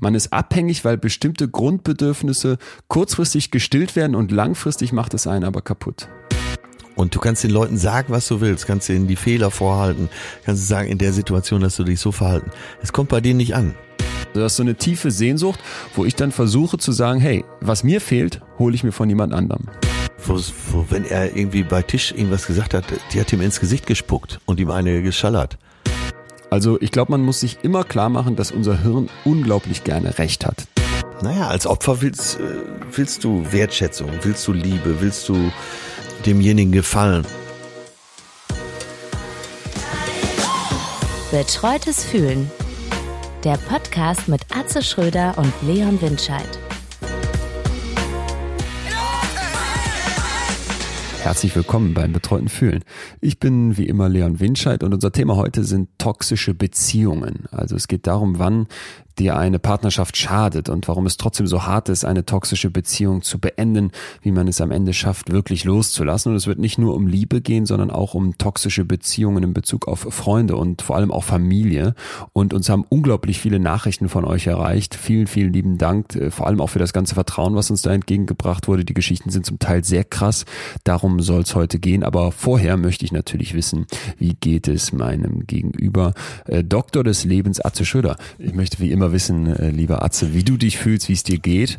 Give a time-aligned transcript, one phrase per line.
[0.00, 5.60] Man ist abhängig, weil bestimmte Grundbedürfnisse kurzfristig gestillt werden und langfristig macht es einen aber
[5.60, 6.08] kaputt.
[6.94, 10.08] Und du kannst den Leuten sagen, was du willst, kannst ihnen die Fehler vorhalten,
[10.44, 12.50] kannst sagen, in der Situation dass du dich so verhalten.
[12.80, 13.74] Es kommt bei denen nicht an.
[14.34, 15.58] Du hast so eine tiefe Sehnsucht,
[15.94, 19.32] wo ich dann versuche zu sagen, hey, was mir fehlt, hole ich mir von jemand
[19.32, 19.64] anderem.
[20.24, 20.38] Wo,
[20.70, 24.40] wo, wenn er irgendwie bei Tisch irgendwas gesagt hat, die hat ihm ins Gesicht gespuckt
[24.44, 25.58] und ihm eine geschallert.
[26.50, 30.46] Also ich glaube, man muss sich immer klar machen, dass unser Hirn unglaublich gerne Recht
[30.46, 30.66] hat.
[31.22, 32.42] Naja, als Opfer willst, äh,
[32.92, 35.50] willst du Wertschätzung, willst du Liebe, willst du
[36.24, 37.26] demjenigen gefallen.
[41.30, 42.50] Betreutes Fühlen.
[43.44, 46.58] Der Podcast mit Atze Schröder und Leon Windscheid.
[51.28, 52.82] Herzlich willkommen beim Betreuten Fühlen.
[53.20, 57.44] Ich bin wie immer Leon Winscheid und unser Thema heute sind toxische Beziehungen.
[57.50, 58.66] Also es geht darum, wann
[59.18, 63.38] dir eine Partnerschaft schadet und warum es trotzdem so hart ist, eine toxische Beziehung zu
[63.38, 63.90] beenden,
[64.22, 66.32] wie man es am Ende schafft, wirklich loszulassen.
[66.32, 69.88] Und es wird nicht nur um Liebe gehen, sondern auch um toxische Beziehungen in Bezug
[69.88, 71.94] auf Freunde und vor allem auch Familie.
[72.32, 74.94] Und uns haben unglaublich viele Nachrichten von euch erreicht.
[74.94, 77.92] Vielen, vielen lieben Dank, äh, vor allem auch für das ganze Vertrauen, was uns da
[77.92, 78.84] entgegengebracht wurde.
[78.84, 80.44] Die Geschichten sind zum Teil sehr krass.
[80.84, 82.04] Darum soll es heute gehen.
[82.04, 83.86] Aber vorher möchte ich natürlich wissen,
[84.18, 86.14] wie geht es meinem Gegenüber?
[86.46, 88.16] Äh, Doktor des Lebens, Atze Schröder.
[88.38, 91.22] Ich möchte wie immer mal wissen, äh, lieber Atze, wie du dich fühlst, wie es
[91.22, 91.78] dir geht.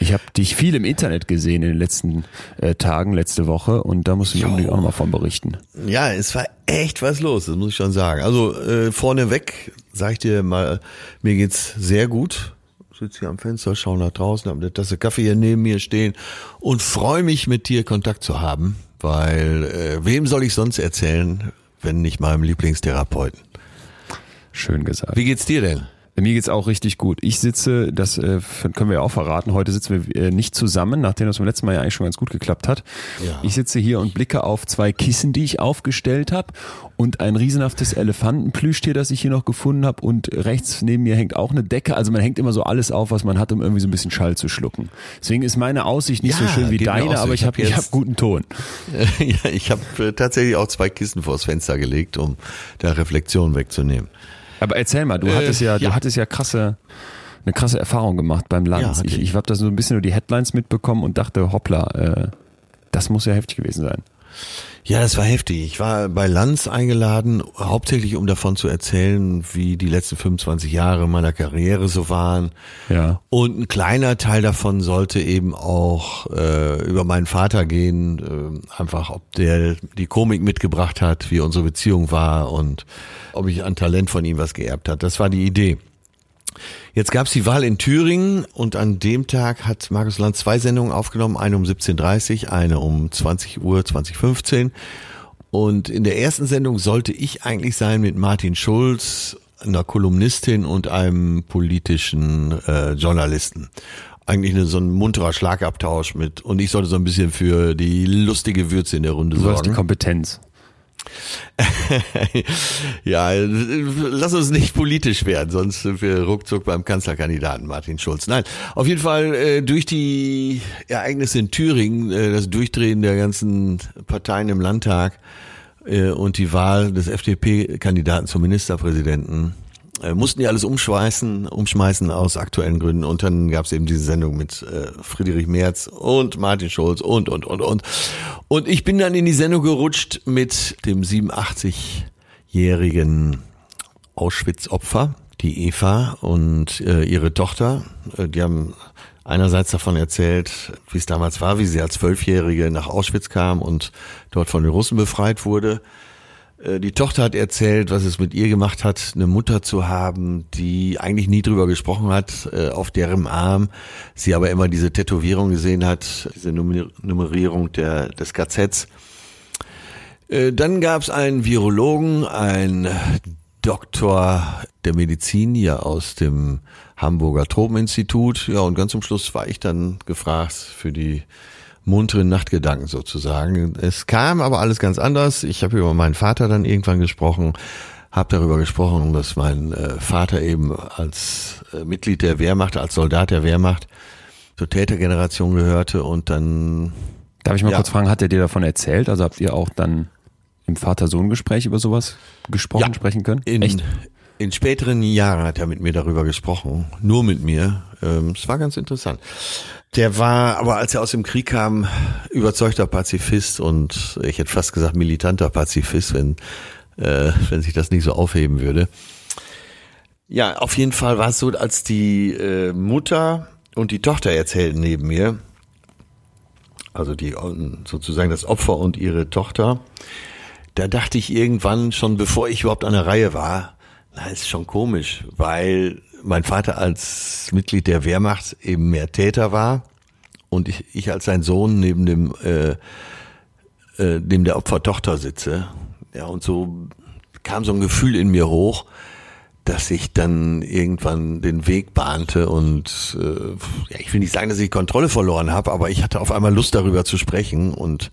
[0.00, 2.24] Ich habe dich viel im Internet gesehen in den letzten
[2.58, 5.56] äh, Tagen, letzte Woche und da musst du mir unbedingt auch nochmal von berichten.
[5.86, 8.22] Ja, es war echt was los, das muss ich schon sagen.
[8.22, 10.80] Also äh, vorneweg sag ich dir mal,
[11.22, 12.54] mir geht's sehr gut.
[12.92, 15.78] Ich sitze hier am Fenster, schaue nach draußen, habe eine Tasse Kaffee hier neben mir
[15.78, 16.14] stehen
[16.60, 21.52] und freue mich mit dir Kontakt zu haben, weil äh, wem soll ich sonst erzählen,
[21.82, 23.40] wenn nicht meinem Lieblingstherapeuten?
[24.52, 25.16] Schön gesagt.
[25.16, 25.86] Wie geht's dir denn?
[26.20, 27.18] Mir geht's auch richtig gut.
[27.22, 28.40] Ich sitze, das äh,
[28.74, 31.66] können wir ja auch verraten, heute sitzen wir äh, nicht zusammen, nachdem das beim letzten
[31.66, 32.82] Mal ja eigentlich schon ganz gut geklappt hat.
[33.24, 33.38] Ja.
[33.42, 36.52] Ich sitze hier und blicke auf zwei Kissen, die ich aufgestellt habe
[36.96, 41.36] und ein riesenhaftes Elefantenplüschtier, das ich hier noch gefunden habe und rechts neben mir hängt
[41.36, 41.96] auch eine Decke.
[41.96, 44.10] Also man hängt immer so alles auf, was man hat, um irgendwie so ein bisschen
[44.10, 44.88] Schall zu schlucken.
[45.20, 47.90] Deswegen ist meine Aussicht nicht ja, so schön wie deine, aber ich habe ich hab
[47.90, 48.44] guten Ton.
[49.18, 52.36] ja, ich habe äh, tatsächlich auch zwei Kissen vors Fenster gelegt, um
[52.78, 54.08] da Reflexion wegzunehmen.
[54.60, 56.76] Aber erzähl mal, du äh, hattest ja, ja, du hattest ja krasse,
[57.44, 58.98] eine krasse Erfahrung gemacht beim Lanz.
[58.98, 61.86] Ja, ich ich habe da so ein bisschen nur die Headlines mitbekommen und dachte, hoppla,
[61.94, 62.28] äh,
[62.90, 64.02] das muss ja heftig gewesen sein.
[64.88, 65.66] Ja, das war heftig.
[65.66, 71.06] Ich war bei Lanz eingeladen, hauptsächlich um davon zu erzählen, wie die letzten 25 Jahre
[71.06, 72.52] meiner Karriere so waren.
[72.88, 73.20] Ja.
[73.28, 79.10] Und ein kleiner Teil davon sollte eben auch äh, über meinen Vater gehen, äh, einfach
[79.10, 82.86] ob der die Komik mitgebracht hat, wie unsere Beziehung war und
[83.34, 85.02] ob ich an Talent von ihm was geerbt hat.
[85.02, 85.76] Das war die Idee.
[86.94, 90.58] Jetzt gab es die Wahl in Thüringen und an dem Tag hat Markus Land zwei
[90.58, 94.72] Sendungen aufgenommen, eine um 17.30 Uhr, eine um 20 Uhr, 2015.
[95.50, 100.88] Und in der ersten Sendung sollte ich eigentlich sein mit Martin Schulz, einer Kolumnistin und
[100.88, 103.70] einem politischen äh, Journalisten.
[104.26, 108.04] Eigentlich eine, so ein munterer Schlagabtausch mit und ich sollte so ein bisschen für die
[108.04, 109.54] lustige Würze in der Runde du sorgen.
[109.54, 110.40] Du hast die Kompetenz.
[113.04, 118.26] ja, lass uns nicht politisch werden, sonst sind wir ruckzuck beim Kanzlerkandidaten Martin Schulz.
[118.26, 118.44] Nein,
[118.74, 124.48] auf jeden Fall äh, durch die Ereignisse in Thüringen, äh, das Durchdrehen der ganzen Parteien
[124.48, 125.18] im Landtag
[125.84, 129.54] äh, und die Wahl des FDP-Kandidaten zum Ministerpräsidenten
[130.02, 133.04] äh, mussten die alles umschmeißen, umschmeißen aus aktuellen Gründen.
[133.04, 137.28] Und dann gab es eben diese Sendung mit äh, Friedrich Merz und Martin Schulz und,
[137.28, 137.82] und, und, und.
[138.48, 143.42] Und ich bin dann in die Sendung gerutscht mit dem 87-jährigen
[144.14, 147.84] Auschwitz-Opfer, die Eva und äh, ihre Tochter.
[148.16, 148.74] Äh, die haben
[149.24, 153.92] einerseits davon erzählt, wie es damals war, wie sie als Zwölfjährige nach Auschwitz kam und
[154.30, 155.82] dort von den Russen befreit wurde.
[156.62, 160.46] Äh, die Tochter hat erzählt, was es mit ihr gemacht hat, eine Mutter zu haben,
[160.54, 163.68] die eigentlich nie drüber gesprochen hat, äh, auf deren Arm
[164.14, 168.88] sie aber immer diese Tätowierung gesehen hat, diese Nummerierung der, des KZs.
[170.28, 172.88] Äh, dann gab es einen Virologen, ein
[173.62, 176.60] Doktor der Medizin hier aus dem
[176.96, 178.48] Hamburger Tropeninstitut.
[178.48, 181.22] Ja, und ganz zum Schluss war ich dann gefragt für die
[181.88, 183.74] munteren Nachtgedanken sozusagen.
[183.80, 185.42] Es kam aber alles ganz anders.
[185.42, 187.54] Ich habe über meinen Vater dann irgendwann gesprochen,
[188.12, 193.30] habe darüber gesprochen, dass mein äh, Vater eben als äh, Mitglied der Wehrmacht, als Soldat
[193.30, 193.88] der Wehrmacht
[194.56, 196.92] zur Tätergeneration gehörte und dann.
[197.44, 197.76] Darf ich mal ja.
[197.76, 199.08] kurz fragen, hat er dir davon erzählt?
[199.08, 200.08] Also habt ihr auch dann
[200.66, 202.16] im Vater-Sohn-Gespräch über sowas
[202.50, 203.40] gesprochen, ja, sprechen können?
[203.44, 203.82] In, Echt?
[204.36, 207.82] In späteren Jahren hat er mit mir darüber gesprochen, nur mit mir.
[208.02, 209.20] Ähm, es war ganz interessant.
[209.96, 211.88] Der war aber, als er aus dem Krieg kam,
[212.30, 216.36] überzeugter Pazifist und ich hätte fast gesagt militanter Pazifist, wenn,
[216.96, 218.88] äh, wenn sich das nicht so aufheben würde.
[220.28, 224.80] Ja, auf jeden Fall war es so, als die äh, Mutter und die Tochter erzählten
[224.80, 225.38] neben mir,
[226.92, 227.34] also die
[227.86, 229.80] sozusagen das Opfer und ihre Tochter,
[230.74, 233.78] da dachte ich irgendwann schon, bevor ich überhaupt an der Reihe war,
[234.14, 239.84] na, ist schon komisch, weil mein Vater als Mitglied der Wehrmacht eben mehr Täter war
[240.48, 242.76] und ich, ich als sein Sohn neben dem äh,
[243.98, 245.68] äh, neben der Opfertochter sitze.
[246.14, 246.88] Ja, und so
[247.42, 248.86] kam so ein Gefühl in mir hoch,
[249.64, 254.58] dass ich dann irgendwann den Weg bahnte und äh, ja, ich will nicht sagen, dass
[254.58, 258.10] ich Kontrolle verloren habe, aber ich hatte auf einmal Lust darüber zu sprechen und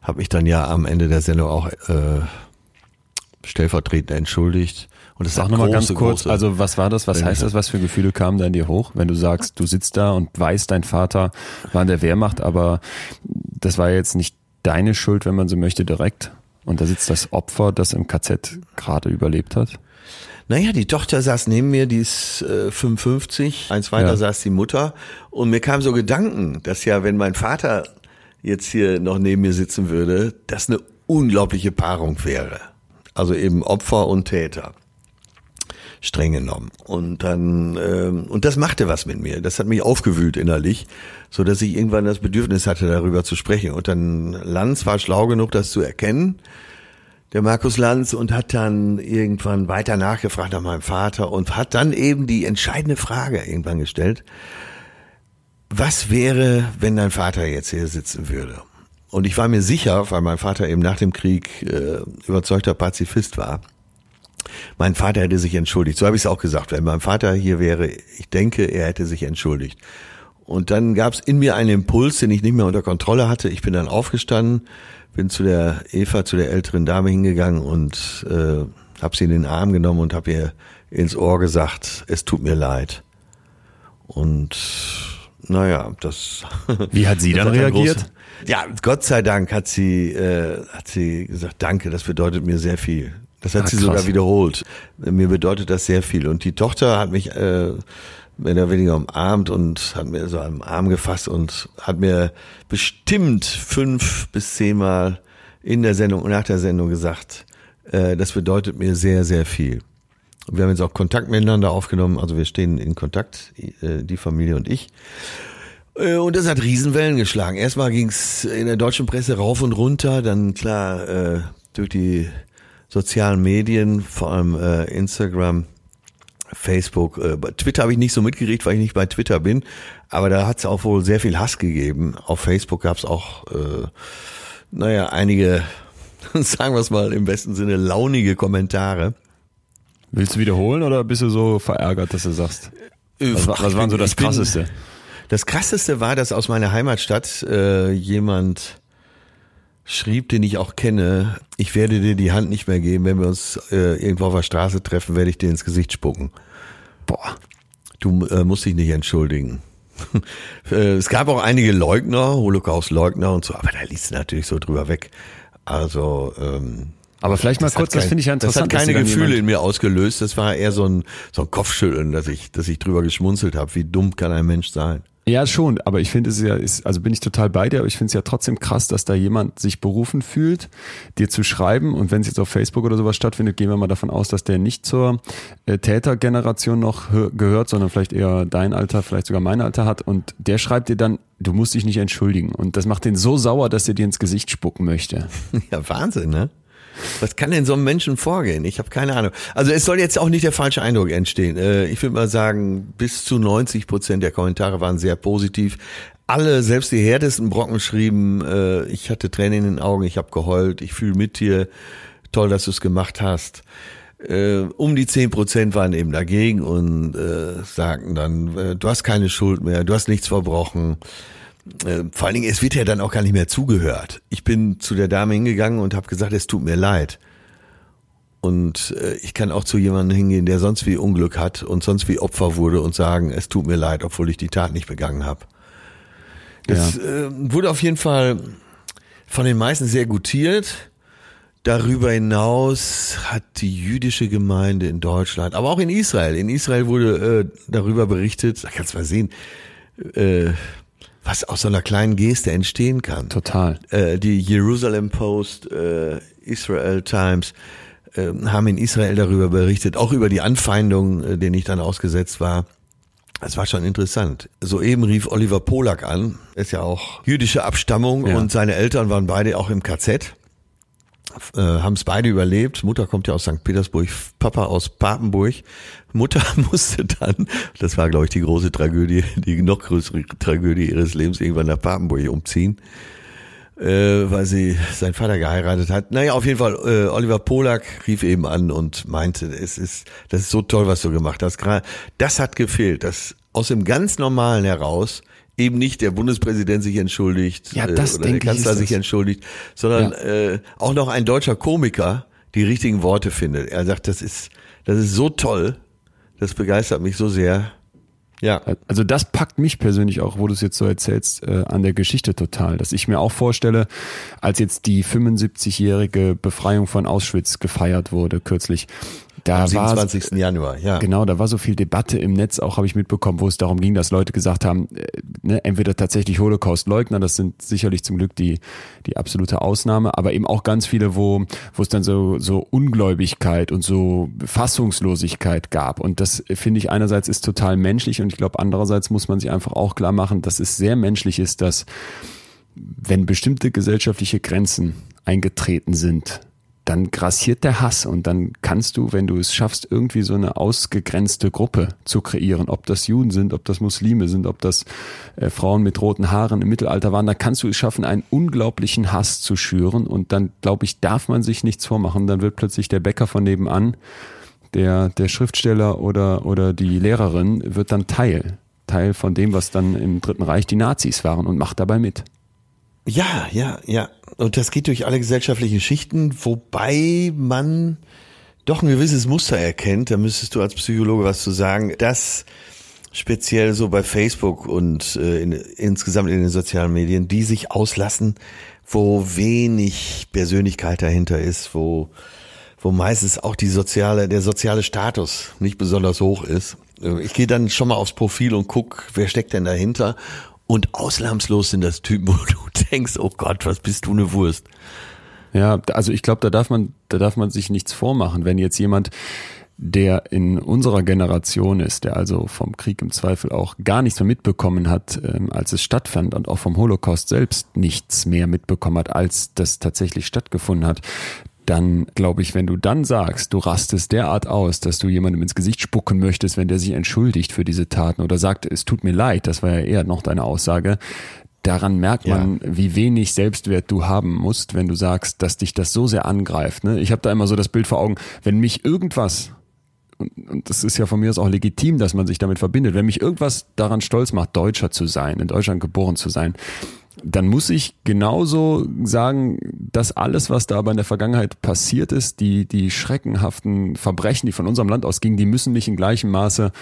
[0.00, 2.20] habe mich dann ja am Ende der Sendung auch äh,
[3.44, 4.88] stellvertretend entschuldigt.
[5.14, 7.68] Und das ist auch nochmal ganz kurz, also was war das, was heißt das, was
[7.68, 10.70] für Gefühle kamen da in dir hoch, wenn du sagst, du sitzt da und weißt,
[10.70, 11.30] dein Vater
[11.72, 12.80] war in der Wehrmacht, aber
[13.22, 16.32] das war jetzt nicht deine Schuld, wenn man so möchte, direkt.
[16.64, 19.78] Und da sitzt das Opfer, das im KZ gerade überlebt hat.
[20.48, 24.16] Naja, die Tochter saß neben mir, die ist äh, 55, eins weiter ja.
[24.16, 24.94] saß die Mutter
[25.30, 27.84] und mir kam so Gedanken, dass ja, wenn mein Vater
[28.42, 32.60] jetzt hier noch neben mir sitzen würde, das eine unglaubliche Paarung wäre.
[33.14, 34.72] Also eben Opfer und Täter
[36.02, 36.70] streng genommen.
[36.84, 39.40] Und dann ähm, und das machte was mit mir.
[39.40, 40.86] Das hat mich aufgewühlt innerlich,
[41.30, 43.70] so dass ich irgendwann das Bedürfnis hatte, darüber zu sprechen.
[43.70, 46.38] Und dann Lanz war schlau genug, das zu erkennen
[47.32, 51.92] der Markus Lanz und hat dann irgendwann weiter nachgefragt nach meinem Vater und hat dann
[51.92, 54.22] eben die entscheidende Frage irgendwann gestellt.
[55.70, 58.60] Was wäre, wenn dein Vater jetzt hier sitzen würde?
[59.08, 63.38] Und ich war mir sicher, weil mein Vater eben nach dem Krieg äh, überzeugter Pazifist
[63.38, 63.60] war,
[64.78, 65.98] mein Vater hätte sich entschuldigt.
[65.98, 66.72] So habe ich es auch gesagt.
[66.72, 69.78] Wenn mein Vater hier wäre, ich denke, er hätte sich entschuldigt.
[70.44, 73.48] Und dann gab es in mir einen Impuls, den ich nicht mehr unter Kontrolle hatte.
[73.48, 74.66] Ich bin dann aufgestanden,
[75.14, 78.64] bin zu der Eva, zu der älteren Dame hingegangen und äh,
[79.02, 80.52] habe sie in den Arm genommen und habe ihr
[80.90, 83.02] ins Ohr gesagt, es tut mir leid.
[84.06, 84.56] Und
[85.48, 86.44] naja, das.
[86.90, 87.96] Wie hat sie dann reagiert?
[87.96, 88.10] Große,
[88.46, 92.78] ja, Gott sei Dank hat sie äh, hat sie gesagt, danke, das bedeutet mir sehr
[92.78, 93.14] viel.
[93.42, 93.86] Das hat ah, sie krass.
[93.86, 94.64] sogar wiederholt.
[94.98, 96.26] Mir bedeutet das sehr viel.
[96.26, 97.72] Und die Tochter hat mich äh,
[98.38, 102.32] mehr oder weniger umarmt und hat mir so am Arm gefasst und hat mir
[102.68, 105.20] bestimmt fünf bis zehnmal
[105.62, 107.46] in der Sendung und nach der Sendung gesagt,
[107.90, 109.80] äh, das bedeutet mir sehr, sehr viel.
[110.48, 114.16] Und wir haben jetzt auch Kontakt miteinander aufgenommen, also wir stehen in Kontakt, äh, die
[114.16, 114.88] Familie und ich.
[115.94, 117.56] Äh, und das hat Riesenwellen geschlagen.
[117.56, 121.40] Erstmal ging's in der deutschen Presse rauf und runter, dann klar äh,
[121.74, 122.28] durch die
[122.92, 125.64] sozialen Medien, vor allem äh, Instagram,
[126.52, 129.64] Facebook, äh, Twitter habe ich nicht so mitgekriegt, weil ich nicht bei Twitter bin,
[130.10, 132.16] aber da hat es auch wohl sehr viel Hass gegeben.
[132.26, 133.86] Auf Facebook gab es auch, äh,
[134.70, 135.62] naja, einige,
[136.34, 139.14] sagen wir es mal im besten Sinne, launige Kommentare.
[140.10, 142.72] Willst du wiederholen oder bist du so verärgert, dass du sagst?
[143.18, 144.66] Äh, was, was waren so das Krasseste?
[145.28, 148.81] Das Krasseste war, dass aus meiner Heimatstadt äh, jemand
[149.84, 153.26] schrieb, den ich auch kenne, ich werde dir die Hand nicht mehr geben, wenn wir
[153.26, 156.30] uns äh, irgendwo auf der Straße treffen, werde ich dir ins Gesicht spucken.
[157.06, 157.36] Boah,
[158.00, 159.62] du äh, musst dich nicht entschuldigen.
[160.70, 164.58] Äh, es gab auch einige Leugner, Holocaust-Leugner und so, aber da liest du natürlich so
[164.58, 165.10] drüber weg.
[165.64, 168.72] Also, ähm, aber vielleicht mal kurz, kein, das finde ich ja interessant.
[168.72, 170.20] Das hat keine Gefühle in mir ausgelöst.
[170.20, 173.74] Das war eher so ein, so ein Kopfschütteln, dass ich, dass ich drüber geschmunzelt habe.
[173.74, 175.02] Wie dumm kann ein Mensch sein?
[175.26, 177.86] Ja, schon, aber ich finde es ja, ist, also bin ich total bei dir, aber
[177.86, 180.68] ich finde es ja trotzdem krass, dass da jemand sich berufen fühlt,
[181.16, 183.86] dir zu schreiben und wenn es jetzt auf Facebook oder sowas stattfindet, gehen wir mal
[183.86, 185.20] davon aus, dass der nicht zur
[185.66, 190.34] äh, Tätergeneration noch gehört, sondern vielleicht eher dein Alter, vielleicht sogar mein Alter hat und
[190.38, 193.68] der schreibt dir dann, du musst dich nicht entschuldigen und das macht den so sauer,
[193.68, 195.28] dass er dir ins Gesicht spucken möchte.
[195.70, 196.50] Ja, Wahnsinn, ne?
[197.20, 198.64] Was kann denn so einem Menschen vorgehen?
[198.64, 199.32] Ich habe keine Ahnung.
[199.54, 201.56] Also es soll jetzt auch nicht der falsche Eindruck entstehen.
[201.56, 205.78] Äh, ich würde mal sagen, bis zu 90 Prozent der Kommentare waren sehr positiv.
[206.26, 210.30] Alle, selbst die härtesten Brocken schrieben, äh, ich hatte Tränen in den Augen, ich habe
[210.30, 211.68] geheult, ich fühle mit dir,
[212.30, 213.62] toll, dass du es gemacht hast.
[214.18, 217.14] Äh, um die 10 Prozent waren eben dagegen und
[217.64, 220.96] sagten dann, du hast keine Schuld mehr, du hast nichts verbrochen
[221.84, 224.22] äh, vor allen Dingen, es wird ja dann auch gar nicht mehr zugehört.
[224.30, 227.18] Ich bin zu der Dame hingegangen und habe gesagt, es tut mir leid.
[228.40, 232.08] Und äh, ich kann auch zu jemandem hingehen, der sonst wie Unglück hat und sonst
[232.08, 235.24] wie Opfer wurde und sagen, es tut mir leid, obwohl ich die Tat nicht begangen
[235.24, 235.46] habe.
[236.66, 237.02] Das ja.
[237.02, 238.40] äh, wurde auf jeden Fall
[239.26, 240.90] von den meisten sehr gutiert.
[241.62, 247.40] darüber hinaus hat die jüdische Gemeinde in Deutschland, aber auch in Israel, in Israel wurde
[247.40, 249.30] äh, darüber berichtet, da kannst du mal sehen,
[250.14, 250.50] äh,
[251.24, 253.28] was aus so einer kleinen Geste entstehen kann.
[253.28, 253.78] Total.
[253.90, 257.52] Äh, die Jerusalem Post, äh, Israel Times
[258.14, 262.40] äh, haben in Israel darüber berichtet, auch über die Anfeindungen, äh, denen ich dann ausgesetzt
[262.40, 262.66] war.
[263.40, 264.48] Das war schon interessant.
[264.60, 268.36] Soeben rief Oliver Polak an, ist ja auch jüdische Abstammung Ja.
[268.38, 270.34] und seine Eltern waren beide auch im KZ.
[271.56, 272.84] Äh, haben es beide überlebt.
[272.84, 273.62] Mutter kommt ja aus St.
[273.64, 274.08] Petersburg,
[274.38, 275.54] Papa aus Papenburg.
[276.12, 277.48] Mutter musste dann,
[277.78, 281.80] das war glaube ich die große Tragödie, die noch größere Tragödie ihres Lebens, irgendwann nach
[281.80, 282.78] Papenburg umziehen,
[283.78, 283.84] äh,
[284.30, 286.10] weil sie seinen Vater geheiratet hat.
[286.12, 290.42] Naja, auf jeden Fall, äh, Oliver Polak rief eben an und meinte, es ist, das
[290.42, 291.58] ist so toll, was du gemacht hast.
[292.18, 295.22] Das hat gefehlt, dass aus dem ganz Normalen heraus
[295.56, 299.44] eben nicht der Bundespräsident sich entschuldigt Ja, das äh, oder der Kanzler sich entschuldigt,
[299.74, 300.18] sondern Ja.
[300.18, 303.70] äh, auch noch ein deutscher Komiker die richtigen Worte findet.
[303.70, 304.50] Er sagt, das ist,
[304.84, 305.76] das ist so toll,
[306.38, 307.72] das begeistert mich so sehr.
[308.40, 308.60] Ja.
[308.88, 311.92] Also das packt mich persönlich auch, wo du es jetzt so erzählst, äh, an der
[311.92, 312.76] Geschichte total.
[312.76, 313.86] Dass ich mir auch vorstelle,
[314.40, 318.88] als jetzt die 75-jährige Befreiung von Auschwitz gefeiert wurde kürzlich,
[319.44, 320.38] da Am war 27.
[320.38, 320.98] Januar, ja.
[320.98, 323.80] Genau, da war so viel Debatte im Netz, auch habe ich mitbekommen, wo es darum
[323.80, 325.06] ging, dass Leute gesagt haben, äh,
[325.42, 328.60] ne, entweder tatsächlich Holocaust-Leugner, das sind sicherlich zum Glück die,
[329.06, 331.44] die absolute Ausnahme, aber eben auch ganz viele, wo,
[331.74, 335.98] wo es dann so, so Ungläubigkeit und so Fassungslosigkeit gab.
[336.00, 339.40] Und das äh, finde ich einerseits ist total menschlich und ich glaube andererseits muss man
[339.40, 341.84] sich einfach auch klar machen, dass es sehr menschlich ist, dass
[342.74, 344.94] wenn bestimmte gesellschaftliche Grenzen
[345.24, 346.40] eingetreten sind,
[346.84, 350.56] dann grassiert der Hass und dann kannst du, wenn du es schaffst, irgendwie so eine
[350.56, 354.84] ausgegrenzte Gruppe zu kreieren, ob das Juden sind, ob das Muslime sind, ob das
[355.36, 359.12] äh, Frauen mit roten Haaren im Mittelalter waren, dann kannst du es schaffen, einen unglaublichen
[359.12, 362.88] Hass zu schüren und dann, glaube ich, darf man sich nichts vormachen, dann wird plötzlich
[362.88, 363.96] der Bäcker von nebenan,
[364.74, 369.94] der, der Schriftsteller oder, oder die Lehrerin wird dann Teil, Teil von dem, was dann
[369.94, 372.24] im Dritten Reich die Nazis waren und macht dabei mit.
[373.06, 374.10] Ja, ja, ja.
[374.36, 377.98] Und das geht durch alle gesellschaftlichen Schichten, wobei man
[378.64, 380.10] doch ein gewisses Muster erkennt.
[380.10, 381.94] Da müsstest du als Psychologe was zu sagen.
[381.98, 382.44] Das
[383.12, 388.36] speziell so bei Facebook und äh, in, insgesamt in den sozialen Medien, die sich auslassen,
[388.86, 392.08] wo wenig Persönlichkeit dahinter ist, wo
[392.80, 396.76] wo meistens auch die soziale, der soziale Status nicht besonders hoch ist.
[397.00, 400.16] Äh, Ich gehe dann schon mal aufs Profil und guck, wer steckt denn dahinter.
[400.72, 404.66] Und ausnahmslos sind das Typen, wo du denkst, oh Gott, was bist du eine Wurst.
[405.52, 408.78] Ja, also ich glaube, da darf man, da darf man sich nichts vormachen, wenn jetzt
[408.78, 409.10] jemand,
[409.76, 414.26] der in unserer Generation ist, der also vom Krieg im Zweifel auch gar nichts mehr
[414.26, 419.14] mitbekommen hat, ähm, als es stattfand und auch vom Holocaust selbst nichts mehr mitbekommen hat,
[419.14, 421.02] als das tatsächlich stattgefunden hat,
[421.66, 425.54] dann glaube ich, wenn du dann sagst, du rastest derart aus, dass du jemandem ins
[425.54, 429.12] Gesicht spucken möchtest, wenn der sich entschuldigt für diese Taten oder sagt, es tut mir
[429.12, 430.98] leid, das war ja eher noch deine Aussage,
[431.62, 435.92] daran merkt man, wie wenig Selbstwert du haben musst, wenn du sagst, dass dich das
[435.92, 436.82] so sehr angreift.
[436.82, 436.98] Ne?
[436.98, 439.52] Ich habe da immer so das Bild vor Augen, wenn mich irgendwas
[440.18, 442.94] und, und das ist ja von mir aus auch legitim, dass man sich damit verbindet.
[442.94, 446.54] Wenn mich irgendwas daran stolz macht, Deutscher zu sein, in Deutschland geboren zu sein,
[447.22, 449.58] dann muss ich genauso sagen,
[449.92, 454.52] dass alles, was da aber in der Vergangenheit passiert ist, die, die schreckenhaften Verbrechen, die
[454.52, 456.72] von unserem Land ausgingen, die müssen mich in gleichem Maße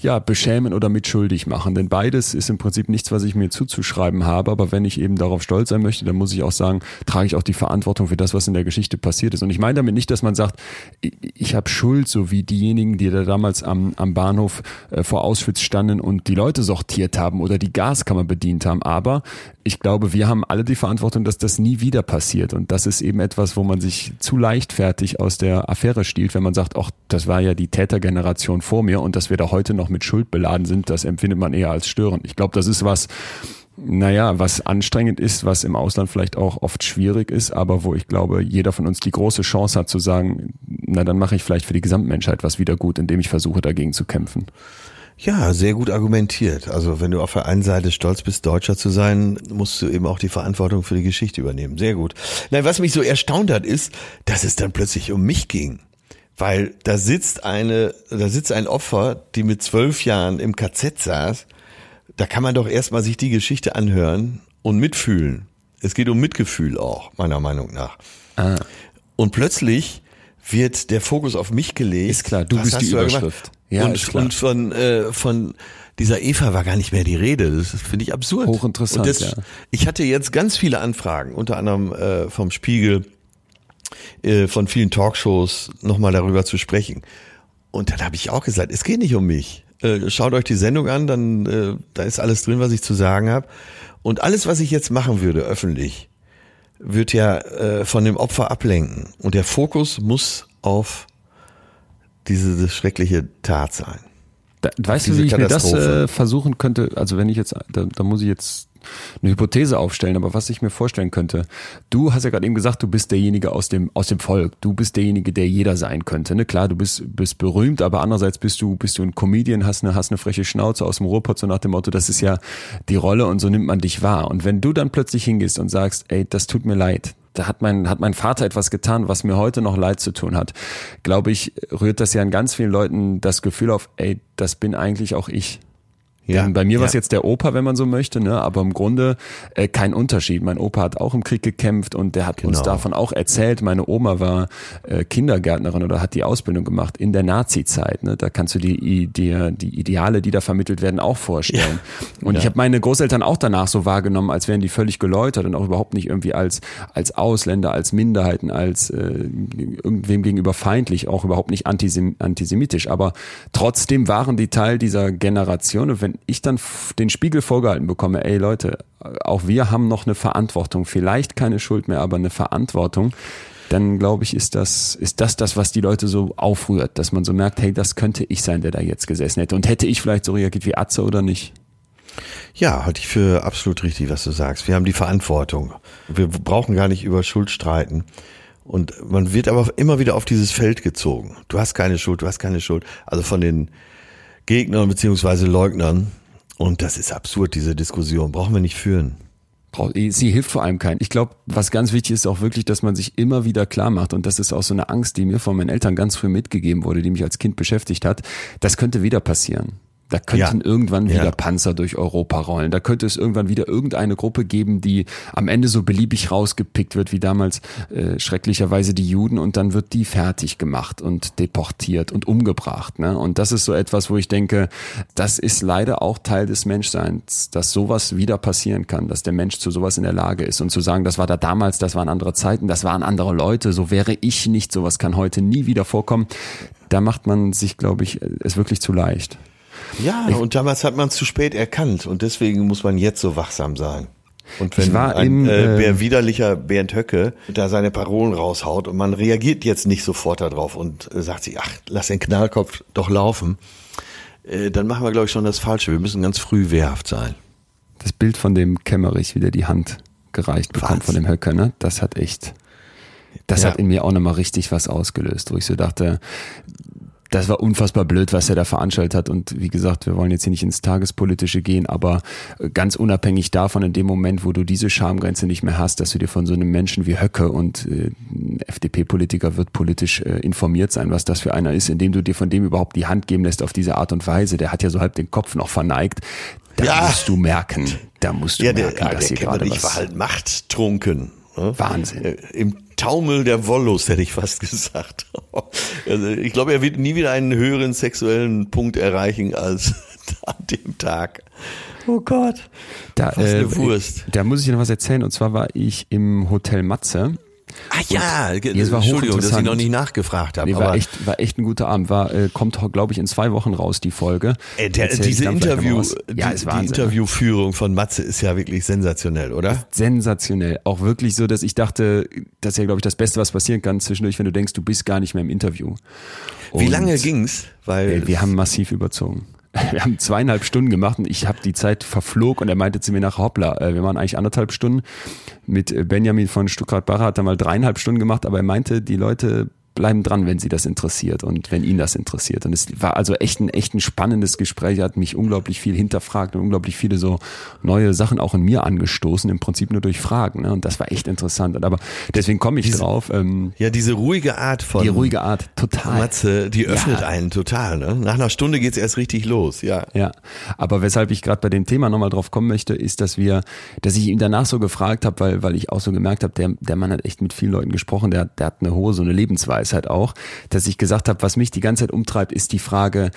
[0.00, 1.74] ja, beschämen oder mitschuldig machen.
[1.74, 4.52] Denn beides ist im Prinzip nichts, was ich mir zuzuschreiben habe.
[4.52, 7.34] Aber wenn ich eben darauf stolz sein möchte, dann muss ich auch sagen, trage ich
[7.34, 9.42] auch die Verantwortung für das, was in der Geschichte passiert ist.
[9.42, 10.60] Und ich meine damit nicht, dass man sagt,
[11.00, 15.24] ich, ich habe Schuld, so wie diejenigen, die da damals am, am Bahnhof äh, vor
[15.24, 18.82] Auschwitz standen und die Leute sortiert haben oder die Gaskammer bedient haben.
[18.82, 19.22] Aber
[19.70, 22.54] ich glaube, wir haben alle die Verantwortung, dass das nie wieder passiert.
[22.54, 26.42] Und das ist eben etwas, wo man sich zu leichtfertig aus der Affäre stiehlt, wenn
[26.42, 29.72] man sagt, ach, das war ja die Tätergeneration vor mir und dass wir da heute
[29.72, 32.24] noch mit Schuld beladen sind, das empfindet man eher als störend.
[32.24, 33.06] Ich glaube, das ist was,
[33.76, 38.08] naja, was anstrengend ist, was im Ausland vielleicht auch oft schwierig ist, aber wo ich
[38.08, 41.64] glaube, jeder von uns die große Chance hat zu sagen, na dann mache ich vielleicht
[41.66, 44.46] für die Gesamtmenschheit was wieder gut, indem ich versuche dagegen zu kämpfen.
[45.22, 46.68] Ja, sehr gut argumentiert.
[46.68, 50.06] Also wenn du auf der einen Seite stolz bist, Deutscher zu sein, musst du eben
[50.06, 51.76] auch die Verantwortung für die Geschichte übernehmen.
[51.76, 52.14] Sehr gut.
[52.50, 53.92] Nein, was mich so erstaunt hat, ist,
[54.24, 55.80] dass es dann plötzlich um mich ging.
[56.38, 61.46] Weil da sitzt eine, da sitzt ein Opfer, die mit zwölf Jahren im KZ saß.
[62.16, 65.48] Da kann man doch erstmal sich die Geschichte anhören und mitfühlen.
[65.82, 67.98] Es geht um Mitgefühl auch, meiner Meinung nach.
[68.36, 68.56] Ah.
[69.16, 70.00] Und plötzlich
[70.48, 72.10] wird der Fokus auf mich gelegt.
[72.10, 73.50] Ist klar, du Was bist die Überschrift.
[73.70, 75.54] Ja, und, und von, äh, von
[75.98, 77.50] dieser Eva war gar nicht mehr die Rede.
[77.50, 78.48] Das finde ich absurd.
[78.48, 79.32] Hochinteressant, das, ja.
[79.70, 83.04] Ich hatte jetzt ganz viele Anfragen, unter anderem äh, vom Spiegel,
[84.22, 87.02] äh, von vielen Talkshows nochmal darüber zu sprechen.
[87.70, 89.64] Und dann habe ich auch gesagt, es geht nicht um mich.
[89.82, 92.94] Äh, schaut euch die Sendung an, dann äh, da ist alles drin, was ich zu
[92.94, 93.46] sagen habe.
[94.02, 96.08] Und alles, was ich jetzt machen würde, öffentlich,
[96.78, 99.12] wird ja äh, von dem Opfer ablenken.
[99.18, 101.06] Und der Fokus muss auf
[102.28, 104.00] diese schreckliche Tat sein.
[104.60, 106.90] Da, weißt du, wie ich mir das äh, versuchen könnte?
[106.96, 108.68] Also wenn ich jetzt, da, da muss ich jetzt
[109.22, 111.46] eine Hypothese aufstellen, aber was ich mir vorstellen könnte,
[111.88, 114.72] du hast ja gerade eben gesagt, du bist derjenige aus dem aus dem Volk, du
[114.72, 116.34] bist derjenige, der jeder sein könnte.
[116.34, 116.44] Ne?
[116.44, 119.94] Klar, du bist bist berühmt, aber andererseits bist du bist du ein Comedian, hast eine
[119.94, 122.38] hast eine freche Schnauze aus dem Ruhrpott so nach dem Motto, das ist ja
[122.88, 124.30] die Rolle und so nimmt man dich wahr.
[124.30, 127.62] Und wenn du dann plötzlich hingehst und sagst, ey, das tut mir leid, da hat
[127.62, 130.52] mein, hat mein Vater etwas getan, was mir heute noch leid zu tun hat,
[131.02, 134.74] glaube ich, rührt das ja an ganz vielen Leuten das Gefühl auf, ey, das bin
[134.74, 135.60] eigentlich auch ich.
[136.34, 136.80] Ja, bei mir ja.
[136.80, 138.40] war es jetzt der Opa, wenn man so möchte, ne?
[138.40, 139.16] aber im Grunde
[139.54, 140.42] äh, kein Unterschied.
[140.42, 142.48] Mein Opa hat auch im Krieg gekämpft und der hat genau.
[142.48, 143.62] uns davon auch erzählt.
[143.62, 144.48] Meine Oma war
[144.82, 148.02] äh, Kindergärtnerin oder hat die Ausbildung gemacht in der Nazi-Zeit.
[148.02, 148.16] Ne?
[148.16, 151.80] Da kannst du die, die, die Ideale, die da vermittelt werden, auch vorstellen.
[152.20, 152.28] Ja.
[152.28, 155.54] Und ich habe meine Großeltern auch danach so wahrgenommen, als wären die völlig geläutert und
[155.54, 156.60] auch überhaupt nicht irgendwie als,
[156.94, 159.28] als Ausländer, als Minderheiten, als äh,
[159.82, 162.88] irgendwem gegenüber feindlich, auch überhaupt nicht antisem antisemitisch.
[162.88, 163.12] Aber
[163.52, 165.90] trotzdem waren die Teil dieser Generation.
[165.90, 166.58] Und wenn ich dann
[166.98, 168.78] den Spiegel vorgehalten bekomme, ey Leute,
[169.24, 173.12] auch wir haben noch eine Verantwortung, vielleicht keine Schuld mehr, aber eine Verantwortung,
[173.70, 177.24] dann glaube ich, ist das, ist das das, was die Leute so aufrührt, dass man
[177.24, 179.54] so merkt, hey, das könnte ich sein, der da jetzt gesessen hätte.
[179.54, 181.52] Und hätte ich vielleicht so reagiert wie Atze oder nicht?
[182.52, 184.66] Ja, halte ich für absolut richtig, was du sagst.
[184.66, 185.72] Wir haben die Verantwortung.
[186.08, 188.04] Wir brauchen gar nicht über Schuld streiten.
[188.64, 191.36] Und man wird aber immer wieder auf dieses Feld gezogen.
[191.48, 192.84] Du hast keine Schuld, du hast keine Schuld.
[193.06, 193.70] Also von den
[194.50, 196.08] Gegnern beziehungsweise Leugnern.
[196.58, 198.32] Und das ist absurd, diese Diskussion.
[198.32, 199.14] Brauchen wir nicht führen.
[199.94, 200.98] Sie hilft vor allem keinen.
[201.00, 204.12] Ich glaube, was ganz wichtig ist auch wirklich, dass man sich immer wieder klar macht,
[204.12, 206.82] und das ist auch so eine Angst, die mir von meinen Eltern ganz früh mitgegeben
[206.82, 208.22] wurde, die mich als Kind beschäftigt hat,
[208.58, 209.74] das könnte wieder passieren.
[210.10, 210.64] Da könnten ja.
[210.64, 211.30] irgendwann wieder ja.
[211.30, 212.70] Panzer durch Europa rollen.
[212.70, 217.12] Da könnte es irgendwann wieder irgendeine Gruppe geben, die am Ende so beliebig rausgepickt wird,
[217.12, 217.60] wie damals
[217.94, 222.98] äh, schrecklicherweise die Juden, und dann wird die fertig gemacht und deportiert und umgebracht.
[222.98, 223.16] Ne?
[223.16, 224.68] Und das ist so etwas, wo ich denke,
[225.14, 229.58] das ist leider auch Teil des Menschseins, dass sowas wieder passieren kann, dass der Mensch
[229.58, 230.60] zu sowas in der Lage ist.
[230.60, 233.72] Und zu sagen, das war da damals, das waren andere Zeiten, das waren andere Leute,
[233.72, 236.26] so wäre ich nicht, sowas kann heute nie wieder vorkommen.
[236.88, 239.38] Da macht man sich, glaube ich, es wirklich zu leicht.
[239.98, 243.20] Ja, ich, und damals hat man es zu spät erkannt und deswegen muss man jetzt
[243.20, 244.06] so wachsam sein.
[244.58, 249.14] Und wenn ein im, äh, äh, widerlicher Bernd Höcke da seine Parolen raushaut und man
[249.14, 253.58] reagiert jetzt nicht sofort darauf und äh, sagt sich, ach, lass den Knallkopf doch laufen,
[254.44, 255.92] äh, dann machen wir, glaube ich, schon das Falsche.
[255.92, 257.34] Wir müssen ganz früh wehrhaft sein.
[257.98, 259.98] Das Bild von dem Kämmerich wieder die Hand
[260.32, 261.72] gereicht bekommt von dem Höcke, ne?
[261.78, 262.54] Das hat echt,
[263.46, 263.70] das ja.
[263.70, 266.20] hat in mir auch nochmal richtig was ausgelöst, wo ich so dachte,
[267.30, 269.28] das war unfassbar blöd, was er da veranstaltet hat.
[269.28, 272.22] Und wie gesagt, wir wollen jetzt hier nicht ins Tagespolitische gehen, aber
[272.74, 276.18] ganz unabhängig davon, in dem Moment, wo du diese Schamgrenze nicht mehr hast, dass du
[276.18, 278.10] dir von so einem Menschen wie Höcke und äh,
[278.66, 282.50] FDP-Politiker wird politisch äh, informiert sein, was das für einer ist, indem du dir von
[282.50, 284.56] dem überhaupt die Hand geben lässt auf diese Art und Weise.
[284.56, 286.20] Der hat ja so halb den Kopf noch verneigt.
[286.76, 287.02] Da ja.
[287.06, 287.86] musst du merken,
[288.20, 289.84] da musst du ja, merken, der, dass hier gerade was...
[289.84, 291.30] war halt machttrunken.
[291.60, 291.78] Ne?
[291.78, 292.24] Wahnsinn.
[292.24, 295.26] Äh, Im Taumel der Wollust, hätte ich fast gesagt.
[296.08, 299.94] Also ich glaube, er wird nie wieder einen höheren sexuellen Punkt erreichen als
[300.46, 301.42] an dem Tag.
[302.06, 302.68] Oh Gott.
[303.14, 304.24] Da, äh, Wurst.
[304.32, 305.22] Da muss ich noch was erzählen.
[305.22, 307.34] Und zwar war ich im Hotel Matze
[307.90, 310.70] Ah ja, das war Entschuldigung, dass ich noch nicht nachgefragt habe.
[310.70, 312.10] Nee, war, echt, war echt ein guter Abend.
[312.10, 314.54] War, äh, kommt, glaube ich, in zwei Wochen raus, die Folge.
[314.76, 316.02] Äh, der, diese Interview,
[316.34, 316.80] ja, die, die ne?
[316.82, 319.86] Interviewführung von Matze ist ja wirklich sensationell, oder?
[319.90, 320.80] Sensationell.
[320.84, 322.28] Auch wirklich so, dass ich dachte,
[322.60, 324.82] das ist ja, glaube ich, das Beste, was passieren kann zwischendurch, wenn du denkst, du
[324.82, 325.94] bist gar nicht mehr im Interview.
[326.70, 327.66] Und Wie lange ging's?
[327.84, 329.46] Weil wir haben massiv überzogen.
[329.92, 333.12] wir haben zweieinhalb Stunden gemacht und ich habe die Zeit verflog und er meinte zu
[333.12, 335.02] mir nach hoppla, äh, wir waren eigentlich anderthalb Stunden.
[335.66, 339.16] Mit äh, Benjamin von Stuttgart-Barre hat er mal dreieinhalb Stunden gemacht, aber er meinte, die
[339.16, 342.64] Leute bleiben dran, wenn sie das interessiert und wenn ihn das interessiert.
[342.64, 345.00] Und es war also echt ein, echt ein spannendes Gespräch.
[345.00, 347.38] Hat mich unglaublich viel hinterfragt und unglaublich viele so
[347.82, 350.62] neue Sachen auch in mir angestoßen, im Prinzip nur durch Fragen.
[350.62, 350.72] Ne?
[350.72, 351.76] Und das war echt interessant.
[351.76, 351.98] Und aber
[352.34, 353.30] deswegen komme ich diese, drauf.
[353.32, 356.18] Ähm, ja, diese ruhige Art von die ruhige Art, total.
[356.18, 357.26] Matze, die öffnet ja.
[357.26, 357.98] einen total.
[357.98, 358.14] Ne?
[358.14, 359.82] Nach einer Stunde geht's erst richtig los.
[359.82, 360.06] Ja.
[360.14, 360.30] Ja.
[360.78, 363.62] Aber weshalb ich gerade bei dem Thema nochmal drauf kommen möchte, ist, dass wir,
[364.02, 366.74] dass ich ihn danach so gefragt habe, weil, weil ich auch so gemerkt habe, der,
[366.80, 369.32] der Mann hat echt mit vielen Leuten gesprochen, der, der hat eine hohe so eine
[369.32, 370.34] Lebensweise Weisheit auch,
[370.68, 373.30] dass ich gesagt habe, was mich die ganze Zeit umtreibt, ist die Frage,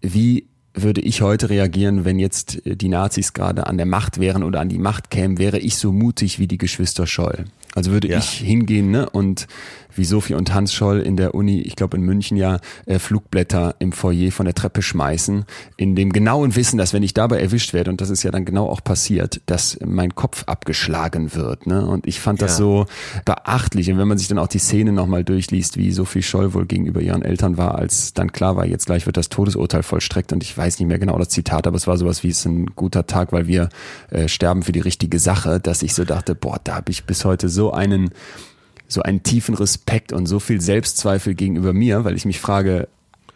[0.00, 4.60] wie würde ich heute reagieren, wenn jetzt die Nazis gerade an der Macht wären oder
[4.60, 7.46] an die Macht kämen, wäre ich so mutig wie die Geschwister Scholl.
[7.74, 8.18] Also würde Ja.
[8.18, 9.48] ich hingehen ne, und
[9.94, 13.76] wie Sophie und Hans Scholl in der Uni, ich glaube in München ja, äh, Flugblätter
[13.78, 15.44] im Foyer von der Treppe schmeißen,
[15.76, 18.44] in dem genauen Wissen, dass wenn ich dabei erwischt werde, und das ist ja dann
[18.44, 21.66] genau auch passiert, dass mein Kopf abgeschlagen wird.
[21.66, 21.86] Ne?
[21.86, 22.56] Und ich fand das Ja.
[22.58, 22.86] so
[23.24, 23.90] beachtlich.
[23.90, 27.00] Und wenn man sich dann auch die Szene nochmal durchliest, wie Sophie Scholl wohl gegenüber
[27.00, 30.32] ihren Eltern war, als dann klar war, jetzt gleich wird das Todesurteil vollstreckt.
[30.32, 32.46] Und ich weiß nicht mehr genau das Zitat, aber es war sowas wie es ist
[32.46, 33.68] ein guter Tag, weil wir
[34.10, 37.24] äh, sterben für die richtige Sache, dass ich so dachte, boah, da habe ich bis
[37.24, 38.10] heute so einen
[38.88, 42.88] so einen tiefen Respekt und so viel Selbstzweifel gegenüber mir, weil ich mich frage,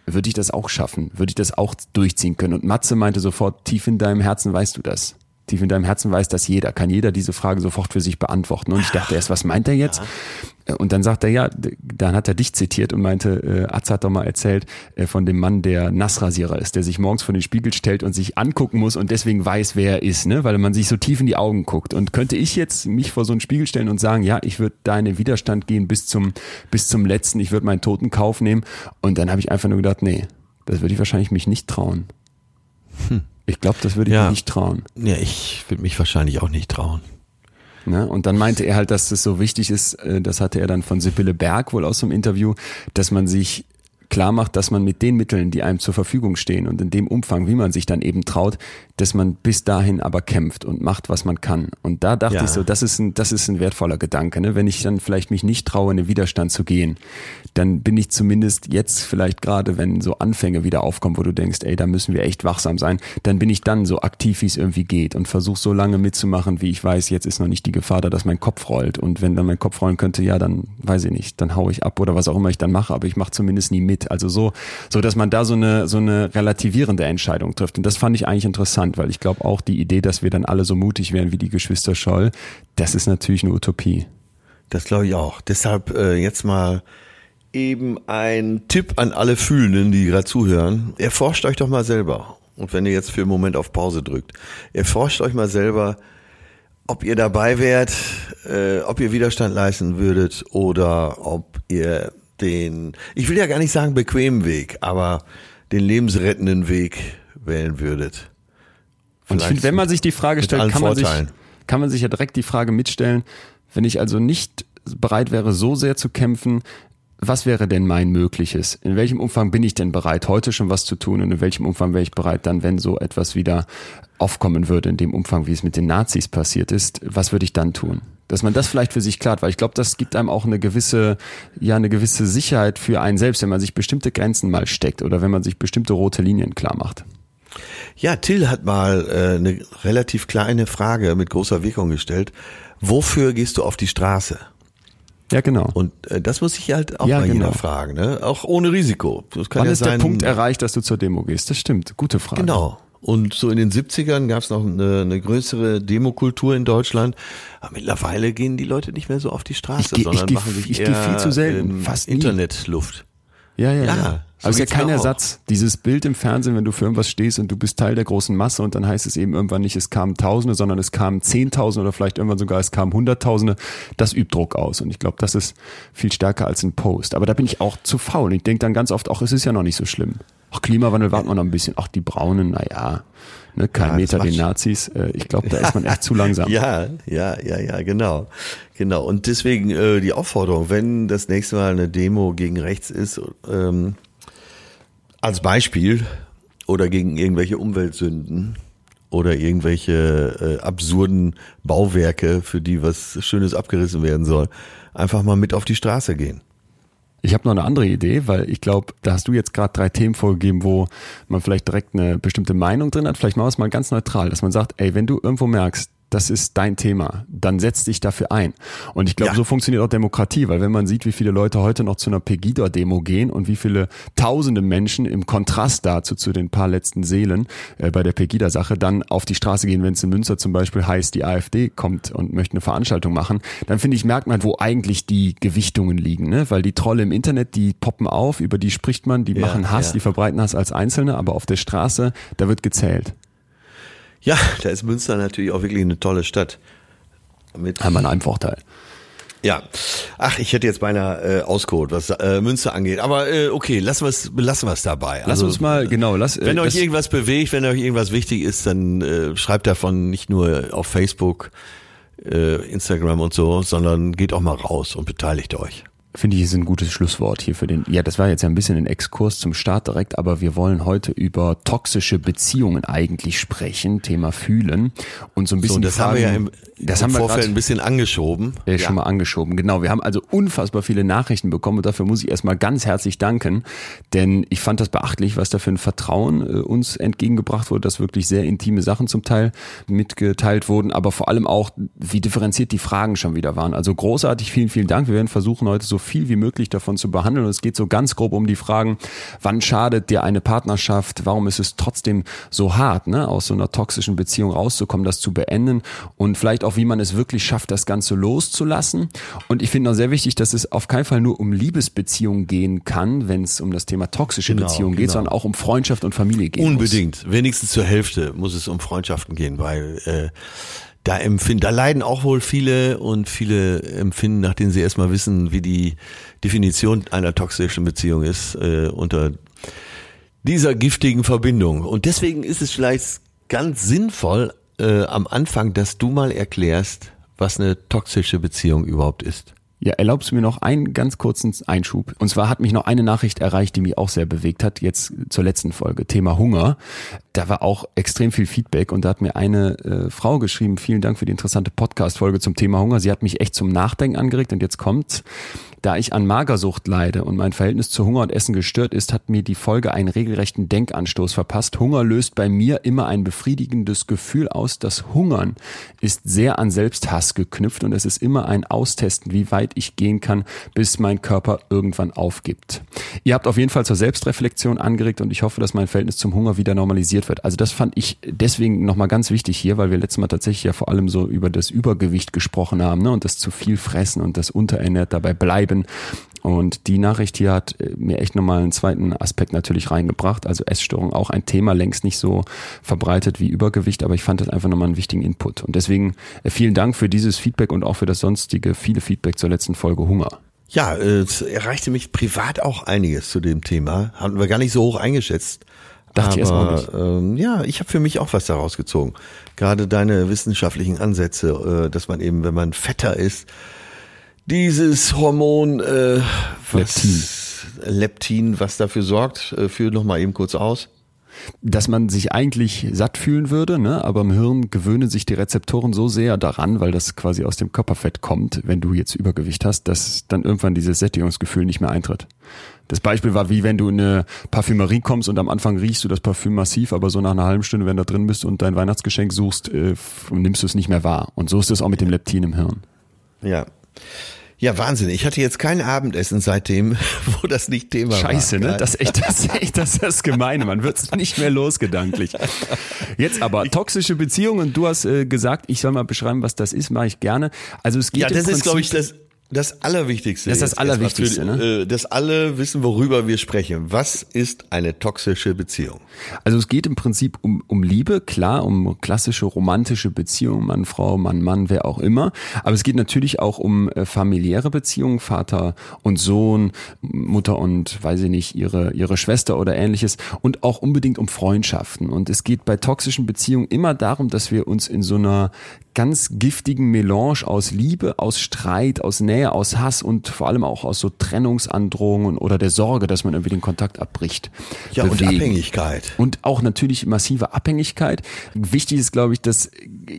[0.06, 1.10] würde ich das auch schaffen?
[1.14, 2.54] Würde ich das auch durchziehen können?
[2.54, 5.14] Und Matze meinte sofort, tief in deinem Herzen weißt du das.
[5.52, 6.72] Tief in deinem Herzen weiß das jeder.
[6.72, 8.72] Kann jeder diese Frage sofort für sich beantworten.
[8.72, 10.00] Und ich dachte erst, was meint er jetzt?
[10.78, 11.50] Und dann sagt er, ja,
[11.82, 15.26] dann hat er dich zitiert und meinte, äh, Atze hat doch mal erzählt äh, von
[15.26, 18.78] dem Mann, der Nassrasierer ist, der sich morgens vor den Spiegel stellt und sich angucken
[18.78, 20.42] muss und deswegen weiß, wer er ist, ne?
[20.42, 21.92] weil man sich so tief in die Augen guckt.
[21.92, 24.76] Und könnte ich jetzt mich vor so einen Spiegel stellen und sagen, ja, ich würde
[24.84, 26.32] da in den Widerstand gehen bis zum,
[26.70, 28.64] bis zum letzten, ich würde meinen Toten Kauf nehmen.
[29.02, 30.24] Und dann habe ich einfach nur gedacht, nee,
[30.64, 32.06] das würde ich wahrscheinlich mich nicht trauen.
[33.52, 34.24] Ich glaube, das würde ich Ja.
[34.24, 34.82] mir nicht trauen.
[34.96, 37.00] Ja, ich würde mich wahrscheinlich auch nicht trauen.
[37.84, 38.06] Ne?
[38.08, 40.82] Und dann meinte er halt, dass es so wichtig ist, äh, das hatte er dann
[40.82, 42.54] von Sibylle Berg wohl aus dem Interview,
[42.94, 43.66] dass man sich
[44.12, 47.06] klar macht, dass man mit den Mitteln, die einem zur Verfügung stehen und in dem
[47.08, 48.58] Umfang, wie man sich dann eben traut,
[48.98, 51.68] dass man bis dahin aber kämpft und macht, was man kann.
[51.82, 52.44] Und da dachte Ja.
[52.44, 54.42] ich so, das ist ein, das ist ein wertvoller Gedanke.
[54.42, 54.54] Ne?
[54.54, 56.98] Wenn ich dann vielleicht mich nicht traue, in den Widerstand zu gehen,
[57.54, 61.60] dann bin ich zumindest jetzt vielleicht gerade, wenn so Anfänge wieder aufkommen, wo du denkst,
[61.62, 64.58] ey, da müssen wir echt wachsam sein, dann bin ich dann so aktiv, wie es
[64.58, 67.72] irgendwie geht und versuche so lange mitzumachen, wie ich weiß, jetzt ist noch nicht die
[67.72, 68.98] Gefahr da, dass mein Kopf rollt.
[68.98, 71.82] Und wenn dann mein Kopf rollen könnte, ja, dann weiß ich nicht, dann hau ich
[71.82, 74.01] ab oder was auch immer ich dann mache, aber ich mache zumindest nie mit.
[74.10, 74.52] Also so,
[74.90, 77.78] so dass man da so eine, so eine relativierende Entscheidung trifft.
[77.78, 80.44] Und das fand ich eigentlich interessant, weil ich glaube auch die Idee, dass wir dann
[80.44, 82.30] alle so mutig wären wie die Geschwister Scholl,
[82.76, 84.06] das ist natürlich eine Utopie.
[84.70, 85.40] Das glaube ich auch.
[85.40, 86.82] Deshalb äh, jetzt mal
[87.52, 90.94] eben ein Tipp an alle Fühlenden, die gerade zuhören.
[90.98, 92.38] Erforscht euch doch mal selber.
[92.56, 94.32] Und wenn ihr jetzt für einen Moment auf Pause drückt,
[94.72, 95.96] erforscht euch mal selber,
[96.86, 97.92] ob ihr dabei wärt,
[98.48, 102.12] äh, ob ihr Widerstand leisten würdet oder ob ihr
[102.42, 105.24] den, ich will ja gar nicht sagen bequemen Weg, aber
[105.70, 106.98] den lebensrettenden Weg
[107.34, 108.30] wählen würdet.
[109.28, 111.06] Und ich Vielleicht finde, wenn man sich die Frage stellt, kann man, sich,
[111.66, 113.22] kann man sich ja direkt die Frage mitstellen,
[113.72, 116.62] wenn ich also nicht bereit wäre, so sehr zu kämpfen,
[117.24, 118.74] was wäre denn mein Mögliches?
[118.74, 121.64] In welchem Umfang bin ich denn bereit, heute schon was zu tun und in welchem
[121.64, 123.66] Umfang wäre ich bereit, dann, wenn so etwas wieder
[124.18, 127.52] aufkommen würde, in dem Umfang, wie es mit den Nazis passiert ist, was würde ich
[127.52, 128.02] dann tun?
[128.32, 130.58] Dass man das vielleicht für sich klärt, weil ich glaube, das gibt einem auch eine
[130.58, 131.18] gewisse,
[131.60, 135.20] ja, eine gewisse Sicherheit für einen selbst, wenn man sich bestimmte Grenzen mal steckt oder
[135.20, 137.04] wenn man sich bestimmte rote Linien klar macht.
[137.94, 142.32] Ja, Till hat mal äh, eine relativ kleine Frage mit großer Wirkung gestellt.
[142.80, 144.38] Wofür gehst du auf die Straße?
[145.30, 145.68] Ja, genau.
[145.74, 147.48] Und äh, das muss sich halt auch Ja, mal genau.
[147.48, 148.20] jeder fragen, ne?
[148.22, 149.24] Auch ohne Risiko.
[149.34, 151.50] Das kann Wann ja ist sein, der Punkt erreicht, dass du zur Demo gehst?
[151.50, 151.98] Das stimmt.
[151.98, 152.40] Gute Frage.
[152.40, 152.78] Genau.
[153.02, 157.16] Und so in den 70ern gab es noch eine, eine größere Demokultur in Deutschland.
[157.60, 160.34] Aber mittlerweile gehen die Leute nicht mehr so auf die Straße, Ich ich sondern geh-
[160.34, 162.06] machen sich ich eher viel zu selten, in fast.
[162.08, 163.04] Internetluft.
[163.56, 164.24] Ja, ja, Ja, ja.
[164.38, 164.90] so es ist ja kein auch.
[164.90, 165.40] Ersatz.
[165.48, 168.34] Dieses Bild im Fernsehen, wenn du für irgendwas stehst und du bist Teil der großen
[168.34, 171.82] Masse und dann heißt es eben irgendwann nicht, es kamen Tausende, sondern es kamen Zehntausende
[171.86, 173.56] oder vielleicht irgendwann sogar es kamen Hunderttausende.
[173.96, 174.80] Das übt Druck aus.
[174.80, 175.54] Und ich glaube, das ist
[175.92, 177.14] viel stärker als ein Post.
[177.14, 178.32] Aber da bin ich auch zu faul.
[178.32, 180.14] Ich denke dann ganz oft, ach, es ist ja noch nicht so schlimm.
[180.50, 181.74] Ach, Klimawandel warten wir noch ein bisschen.
[181.76, 183.02] Ach, die Braunen, na ja,
[183.54, 184.88] ne, kein Ja, Meter den Nazis.
[184.88, 186.48] Äh, Ich glaube, da ist man echt zu langsam.
[186.50, 188.28] Ja, ja, ja, ja, genau.
[188.76, 189.04] Genau.
[189.04, 193.94] Und deswegen äh, die Aufforderung, wenn das nächste Mal eine Demo gegen rechts ist, ähm,
[195.20, 196.04] als Beispiel
[196.66, 198.56] oder gegen irgendwelche Umweltsünden
[199.10, 204.48] oder irgendwelche äh, absurden Bauwerke, für die was Schönes abgerissen werden soll,
[204.94, 206.40] einfach mal mit auf die Straße gehen.
[207.24, 209.88] Ich habe noch eine andere Idee, weil ich glaube, da hast du jetzt gerade drei
[209.88, 210.88] Themen vorgegeben, wo
[211.28, 213.16] man vielleicht direkt eine bestimmte Meinung drin hat.
[213.16, 215.91] Vielleicht machen wir es mal ganz neutral, dass man sagt, ey, wenn du irgendwo merkst,
[216.14, 218.54] das ist dein Thema, dann setz dich dafür ein.
[218.94, 219.36] Und ich glaube, Ja.
[219.36, 222.20] so funktioniert auch Demokratie, weil wenn man sieht, wie viele Leute heute noch zu einer
[222.20, 227.46] Pegida-Demo gehen und wie viele tausende Menschen im Kontrast dazu zu den paar letzten Seelen
[227.78, 230.86] äh, bei der Pegida-Sache dann auf die Straße gehen, wenn es in Münster zum Beispiel
[230.86, 234.56] heißt, die AfD kommt und möchte eine Veranstaltung machen, dann finde ich, merkt man, wo
[234.58, 236.50] eigentlich die Gewichtungen liegen, ne?
[236.50, 239.70] Weil die Trolle im Internet, die poppen auf, über die spricht man, die Ja, machen
[239.70, 239.92] Hass, ja.
[239.94, 243.14] die verbreiten Hass als Einzelne, aber auf der Straße, da wird gezählt.
[244.22, 246.58] Ja, da ist Münster natürlich auch wirklich eine tolle Stadt.
[247.56, 248.56] Mit Haben wir einen Vorteil.
[249.44, 249.64] Ja,
[250.18, 253.00] ach, ich hätte jetzt beinahe äh, ausgeholt, was äh, Münster angeht.
[253.00, 255.18] Aber äh, okay, lassen wir es belassen wir es dabei.
[255.22, 258.12] Lass Also, uns mal, genau, lass, Wenn äh, euch das- irgendwas bewegt, wenn euch irgendwas
[258.12, 261.50] wichtig ist, dann äh, schreibt davon nicht nur auf Facebook
[262.24, 265.82] äh, Instagram und so, sondern geht auch mal raus und beteiligt euch.
[266.14, 267.84] Finde ich, ist ein gutes Schlusswort hier für den.
[267.88, 270.84] Ja, das war jetzt ja ein bisschen ein Exkurs zum Start direkt, aber wir wollen
[270.84, 274.92] heute über toxische Beziehungen eigentlich sprechen, Thema fühlen
[275.34, 275.76] und so ein bisschen.
[275.76, 278.52] So, das fragen, haben wir ja im, das im haben Vorfeld wir ein bisschen angeschoben.
[278.66, 279.56] Ja, schon mal angeschoben.
[279.56, 279.80] Genau.
[279.80, 283.64] Wir haben also unfassbar viele Nachrichten bekommen und dafür muss ich erstmal ganz herzlich danken,
[284.12, 288.00] denn ich fand das beachtlich, was da für ein Vertrauen äh, uns entgegengebracht wurde, dass
[288.00, 289.52] wirklich sehr intime Sachen zum Teil
[289.86, 293.72] mitgeteilt wurden, aber vor allem auch, wie differenziert die Fragen schon wieder waren.
[293.72, 295.06] Also großartig, vielen, vielen Dank.
[295.08, 297.46] Wir werden versuchen heute so viel wie möglich davon zu behandeln.
[297.46, 298.98] Und es geht so ganz grob um die Fragen,
[299.40, 301.24] wann schadet dir eine Partnerschaft?
[301.24, 305.32] Warum ist es trotzdem so hart, ne, aus so einer toxischen Beziehung rauszukommen, das zu
[305.32, 305.82] beenden?
[306.16, 309.08] Und vielleicht auch, wie man es wirklich schafft, das Ganze loszulassen.
[309.48, 312.84] Und ich finde auch sehr wichtig, dass es auf keinen Fall nur um Liebesbeziehungen gehen
[312.84, 315.12] kann, wenn es um das Thema toxische genau, Beziehungen geht, genau.
[315.14, 316.64] sondern auch um Freundschaft und Familie geht.
[316.64, 317.24] Unbedingt.
[317.24, 317.32] Muss.
[317.32, 320.28] Wenigstens zur Hälfte muss es um Freundschaften gehen, weil äh,
[321.04, 325.60] da empfinden, da leiden auch wohl viele und viele empfinden, nachdem sie erstmal wissen, wie
[325.60, 325.96] die
[326.44, 329.32] Definition einer toxischen Beziehung ist, äh, unter
[330.44, 331.82] dieser giftigen Verbindung.
[331.82, 337.58] Und deswegen ist es vielleicht ganz sinnvoll äh, am Anfang, dass du mal erklärst, was
[337.58, 339.54] eine toxische Beziehung überhaupt ist.
[339.84, 342.14] Ja, erlaubst du mir noch einen ganz kurzen Einschub.
[342.20, 345.12] Und zwar hat mich noch eine Nachricht erreicht, die mich auch sehr bewegt hat, jetzt
[345.28, 346.76] zur letzten Folge, Thema Hunger.
[347.32, 351.00] Da war auch extrem viel Feedback und da hat mir eine äh, Frau geschrieben, vielen
[351.00, 353.00] Dank für die interessante Podcast-Folge zum Thema Hunger.
[353.00, 355.24] Sie hat mich echt zum Nachdenken angeregt und jetzt kommt's.
[355.82, 359.28] Da ich an Magersucht leide und mein Verhältnis zu Hunger und Essen gestört ist, hat
[359.28, 361.80] mir die Folge einen regelrechten Denkanstoß verpasst.
[361.80, 364.78] Hunger löst bei mir immer ein befriedigendes Gefühl aus.
[364.78, 365.56] Das Hungern
[366.00, 370.20] ist sehr an Selbsthass geknüpft und es ist immer ein Austesten, wie weit ich gehen
[370.20, 372.82] kann, bis mein Körper irgendwann aufgibt.
[373.24, 376.32] Ihr habt auf jeden Fall zur Selbstreflexion angeregt und ich hoffe, dass mein Verhältnis zum
[376.32, 377.44] Hunger wieder normalisiert wird.
[377.44, 380.72] Also das fand ich deswegen nochmal ganz wichtig hier, weil wir letztes Mal tatsächlich ja
[380.72, 383.10] vor allem so über das Übergewicht gesprochen haben ne?
[383.10, 385.84] und das zu viel fressen und das unterernährt dabei bleiben.
[386.42, 390.46] Und die Nachricht hier hat äh, mir echt nochmal einen zweiten Aspekt natürlich reingebracht.
[390.46, 392.42] Also Essstörung auch ein Thema, längst nicht so
[392.82, 395.62] verbreitet wie Übergewicht, aber ich fand das einfach nochmal einen wichtigen Input.
[395.62, 399.38] Und deswegen äh, vielen Dank für dieses Feedback und auch für das sonstige viele Feedback
[399.38, 400.38] zur letzten Folge Hunger.
[400.68, 404.10] Ja, es erreichte mich privat auch einiges zu dem Thema.
[404.14, 405.66] Hatten wir gar nicht so hoch eingeschätzt.
[406.14, 406.48] Dachte ich
[406.94, 409.14] ähm, ja, ich habe für mich auch was daraus gezogen.
[409.56, 413.48] Gerade deine wissenschaftlichen Ansätze, äh, dass man eben, wenn man fetter ist,
[414.46, 416.20] dieses Hormon äh,
[416.72, 417.22] was, Leptin.
[417.84, 420.88] Leptin, was dafür sorgt, äh, führ noch mal eben kurz aus.
[421.62, 424.04] Dass man sich eigentlich satt fühlen würde, ne?
[424.04, 427.72] aber im Hirn gewöhnen sich die Rezeptoren so sehr daran, weil das quasi aus dem
[427.72, 432.26] Körperfett kommt, wenn du jetzt Übergewicht hast, dass dann irgendwann dieses Sättigungsgefühl nicht mehr eintritt.
[432.88, 436.08] Das Beispiel war wie wenn du in eine Parfümerie kommst und am Anfang riechst du
[436.08, 438.62] das Parfüm massiv, aber so nach einer halben Stunde, wenn du da drin bist und
[438.62, 439.94] dein Weihnachtsgeschenk suchst, äh,
[440.30, 441.32] nimmst du es nicht mehr wahr.
[441.34, 442.82] Und so ist es auch mit dem Leptin im Hirn.
[443.42, 443.66] Ja.
[444.62, 445.08] Ja, Wahnsinn.
[445.08, 446.96] Ich hatte jetzt kein Abendessen seitdem,
[447.42, 448.32] wo das nicht Thema Scheiße, war.
[448.32, 448.76] Scheiße, ne?
[448.78, 450.64] Das ist echt, das echt, das das Gemeine.
[450.64, 452.34] Man wird nicht mehr los gedanklich.
[453.18, 454.72] Jetzt aber toxische Beziehungen.
[454.72, 456.90] Du hast äh, gesagt, ich soll mal beschreiben, was das ist.
[456.90, 457.50] Mache ich gerne.
[457.82, 459.14] Also es geht Ja, das ist, glaube ich, das
[459.52, 460.50] das Allerwichtigste.
[460.50, 461.82] Das ist das Allerwichtigste, für, ne?
[461.82, 463.92] Äh, dass alle wissen, worüber wir sprechen.
[463.92, 466.00] Was ist eine toxische Beziehung?
[466.44, 471.18] Also es geht im Prinzip um, um Liebe, klar, um klassische romantische Beziehungen, Mann, Frau,
[471.18, 472.32] Mann, Mann, wer auch immer.
[472.64, 478.22] Aber es geht natürlich auch um äh, familiäre Beziehungen, Vater und Sohn, Mutter und, weiß
[478.22, 480.16] ich nicht, ihre, ihre Schwester oder ähnliches.
[480.40, 482.08] Und auch unbedingt um Freundschaften.
[482.08, 485.50] Und es geht bei toxischen Beziehungen immer darum, dass wir uns in so einer
[485.94, 490.84] ganz giftigen Melange aus Liebe, aus Streit, aus Nähe, aus Hass und vor allem auch
[490.84, 494.50] aus so Trennungsandrohungen oder der Sorge, dass man irgendwie den Kontakt abbricht.
[494.92, 495.28] Ja, bewegen.
[495.28, 496.12] und Abhängigkeit.
[496.18, 498.22] Und auch natürlich massive Abhängigkeit.
[498.54, 499.70] Wichtig ist, glaube ich, dass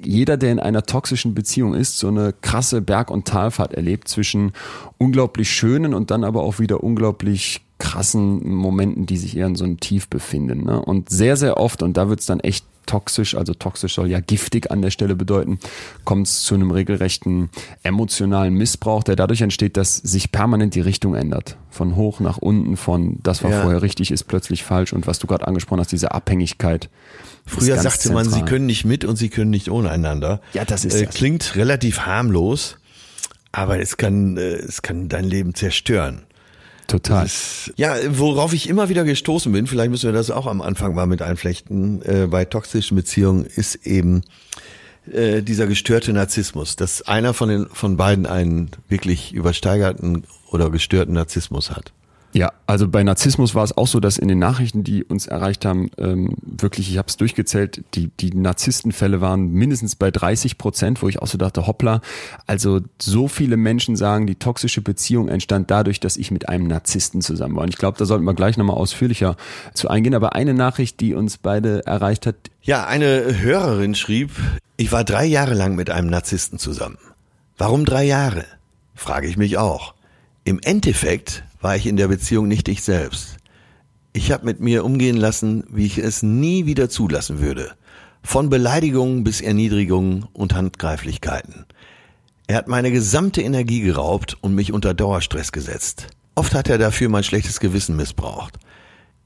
[0.04, 4.52] jeder, der in einer toxischen Beziehung ist, so eine krasse Berg- und Talfahrt erlebt zwischen
[4.98, 9.66] unglaublich schönen und dann aber auch wieder unglaublich krassen Momenten, die sich eher in so
[9.66, 10.64] einem Tief befinden.
[10.64, 10.82] Ne?
[10.82, 14.72] Und sehr, sehr oft, und da wird's dann echt toxisch, also toxisch soll ja giftig
[14.72, 15.60] an der Stelle bedeuten,
[16.04, 17.50] kommt es zu einem regelrechten
[17.84, 21.58] emotionalen Missbrauch, der dadurch entsteht, dass sich permanent die Richtung ändert.
[21.70, 23.62] Von hoch nach unten, von das war ja.
[23.62, 26.90] vorher richtig, ist plötzlich falsch und was du gerade angesprochen hast, diese Abhängigkeit.
[27.46, 28.24] Früher sagte zentral.
[28.26, 30.42] man, sie können nicht mit und sie können nicht ohne einander.
[30.54, 32.78] Ja, das ist äh, Klingt relativ harmlos,
[33.52, 36.24] aber es kann, äh, es kann dein Leben zerstören.
[36.88, 37.26] Total.
[37.26, 40.94] Ist, ja, worauf ich immer wieder gestoßen bin, vielleicht müssen wir das auch am Anfang
[40.94, 44.24] mal mit einflechten, äh, bei toxischen Beziehungen, ist eben
[45.12, 51.14] äh, dieser gestörte Narzissmus, dass einer von den von beiden einen wirklich übersteigerten oder gestörten
[51.14, 51.94] Narzissmus hat.
[52.36, 55.66] Ja, also bei Narzissmus war es auch so, dass in den Nachrichten, die uns erreicht
[55.66, 61.04] haben, ähm, wirklich, ich habe es durchgezählt, die, die Narzisstenfälle waren mindestens bei 30 Prozent,
[61.04, 62.02] wo ich auch so dachte, hoppla,
[62.48, 67.22] also so viele Menschen sagen, die toxische Beziehung entstand dadurch, dass ich mit einem Narzissten
[67.22, 67.64] zusammen war.
[67.64, 69.38] Und ich glaube, da sollten wir gleich nochmal ausführlicher
[69.76, 70.16] zu eingehen.
[70.16, 72.36] Aber eine Nachricht, die uns beide erreicht hat.
[72.64, 74.32] Ja, eine Hörerin schrieb,
[74.76, 76.98] ich war drei Jahre lang mit einem Narzissten zusammen.
[77.60, 78.46] Warum drei Jahre?
[78.96, 79.94] Frage ich mich auch.
[80.46, 83.38] Im Endeffekt war ich in der Beziehung nicht ich selbst.
[84.12, 87.72] Ich habe mit mir umgehen lassen, wie ich es nie wieder zulassen würde.
[88.22, 91.66] Von Beleidigungen bis Erniedrigungen und Handgreiflichkeiten.
[92.48, 96.08] Er hat meine gesamte Energie geraubt und mich unter Dauerstress gesetzt.
[96.36, 98.60] Oft hat er dafür mein schlechtes Gewissen missbraucht.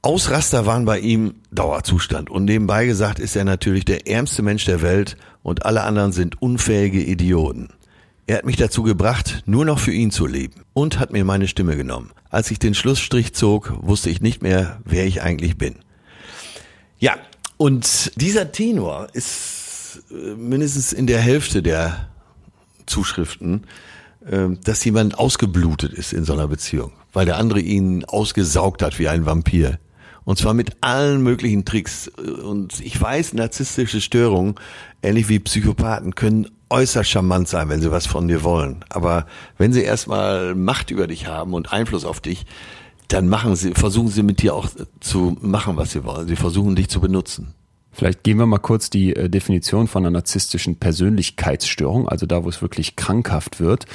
[0.00, 4.80] Ausraster waren bei ihm Dauerzustand und nebenbei gesagt ist er natürlich der ärmste Mensch der
[4.80, 7.70] Welt und alle anderen sind unfähige Idioten.
[8.28, 11.48] Er hat mich dazu gebracht, nur noch für ihn zu leben und hat mir meine
[11.48, 12.10] Stimme genommen.
[12.28, 15.76] Als ich den Schlussstrich zog, wusste ich nicht mehr, wer ich eigentlich bin.
[16.98, 17.16] Ja,
[17.56, 22.10] und dieser Tenor ist äh, mindestens in der Hälfte der
[22.84, 23.64] Zuschriften,
[24.26, 28.98] äh, dass jemand ausgeblutet ist in so einer Beziehung, weil der andere ihn ausgesaugt hat
[28.98, 29.78] wie ein Vampir.
[30.24, 32.08] Und zwar mit allen möglichen Tricks.
[32.08, 34.56] Und ich weiß, narzisstische Störungen,
[35.02, 38.84] ähnlich wie Psychopathen, können äußerst charmant sein, wenn sie was von dir wollen.
[38.88, 39.26] Aber
[39.56, 42.46] wenn sie erstmal Macht über dich haben und Einfluss auf dich,
[43.08, 44.68] dann machen sie, versuchen sie mit dir auch
[45.00, 46.28] zu machen, was sie wollen.
[46.28, 47.54] Sie versuchen dich zu benutzen.
[47.90, 52.48] Vielleicht gehen wir mal kurz die äh, Definition von einer narzisstischen Persönlichkeitsstörung, also da, wo
[52.48, 53.86] es wirklich krankhaft wird.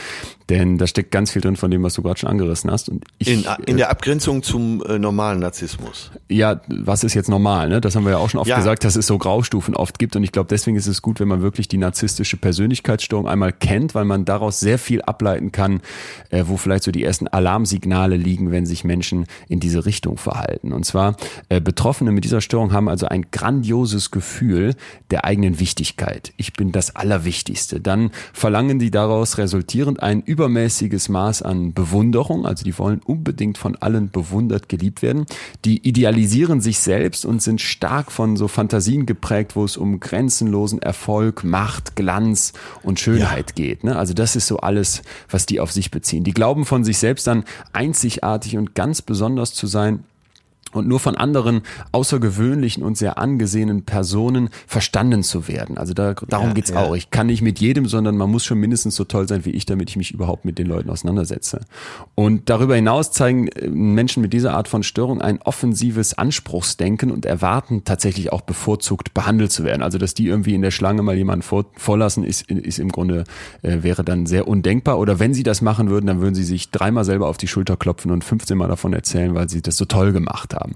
[0.49, 2.89] Denn da steckt ganz viel drin von dem, was du gerade schon angerissen hast.
[2.89, 6.11] Und ich, in, in der Abgrenzung zum äh, normalen Narzissmus.
[6.29, 7.69] Ja, was ist jetzt normal?
[7.69, 7.81] Ne?
[7.81, 8.57] Das haben wir ja auch schon oft ja.
[8.57, 10.15] gesagt, dass es so Graustufen oft gibt.
[10.15, 13.95] Und ich glaube, deswegen ist es gut, wenn man wirklich die narzisstische Persönlichkeitsstörung einmal kennt,
[13.95, 15.81] weil man daraus sehr viel ableiten kann,
[16.29, 20.73] äh, wo vielleicht so die ersten Alarmsignale liegen, wenn sich Menschen in diese Richtung verhalten.
[20.73, 21.15] Und zwar
[21.49, 24.75] äh, Betroffene mit dieser Störung haben also ein grandioses Gefühl
[25.11, 26.33] der eigenen Wichtigkeit.
[26.37, 27.79] Ich bin das Allerwichtigste.
[27.79, 33.75] Dann verlangen die daraus resultierend ein übermäßiges Maß an Bewunderung, also die wollen unbedingt von
[33.75, 35.27] allen bewundert, geliebt werden.
[35.63, 40.81] Die idealisieren sich selbst und sind stark von so Fantasien geprägt, wo es um grenzenlosen
[40.81, 43.55] Erfolg, Macht, Glanz und Schönheit ja.
[43.55, 43.83] geht.
[43.83, 43.95] Ne?
[43.95, 46.23] Also das ist so alles, was die auf sich beziehen.
[46.23, 50.03] Die glauben von sich selbst dann einzigartig und ganz besonders zu sein
[50.73, 55.77] und nur von anderen außergewöhnlichen und sehr angesehenen Personen verstanden zu werden.
[55.77, 56.77] Also da, darum ja, geht's ja.
[56.77, 56.95] auch.
[56.95, 59.65] Ich kann nicht mit jedem, sondern man muss schon mindestens so toll sein wie ich,
[59.65, 61.61] damit ich mich überhaupt mit den Leuten auseinandersetze.
[62.15, 67.25] Und darüber hinaus zeigen äh, Menschen mit dieser Art von Störung ein offensives Anspruchsdenken und
[67.25, 69.83] erwarten tatsächlich auch bevorzugt behandelt zu werden.
[69.83, 73.25] Also dass die irgendwie in der Schlange mal jemanden vor, vorlassen, ist, ist im Grunde,
[73.61, 74.99] äh, wäre dann sehr undenkbar.
[74.99, 77.77] Oder wenn sie das machen würden, dann würden sie sich dreimal selber auf die Schulter
[77.77, 80.75] klopfen und 15 Mal davon erzählen, weil sie das so toll gemacht haben haben.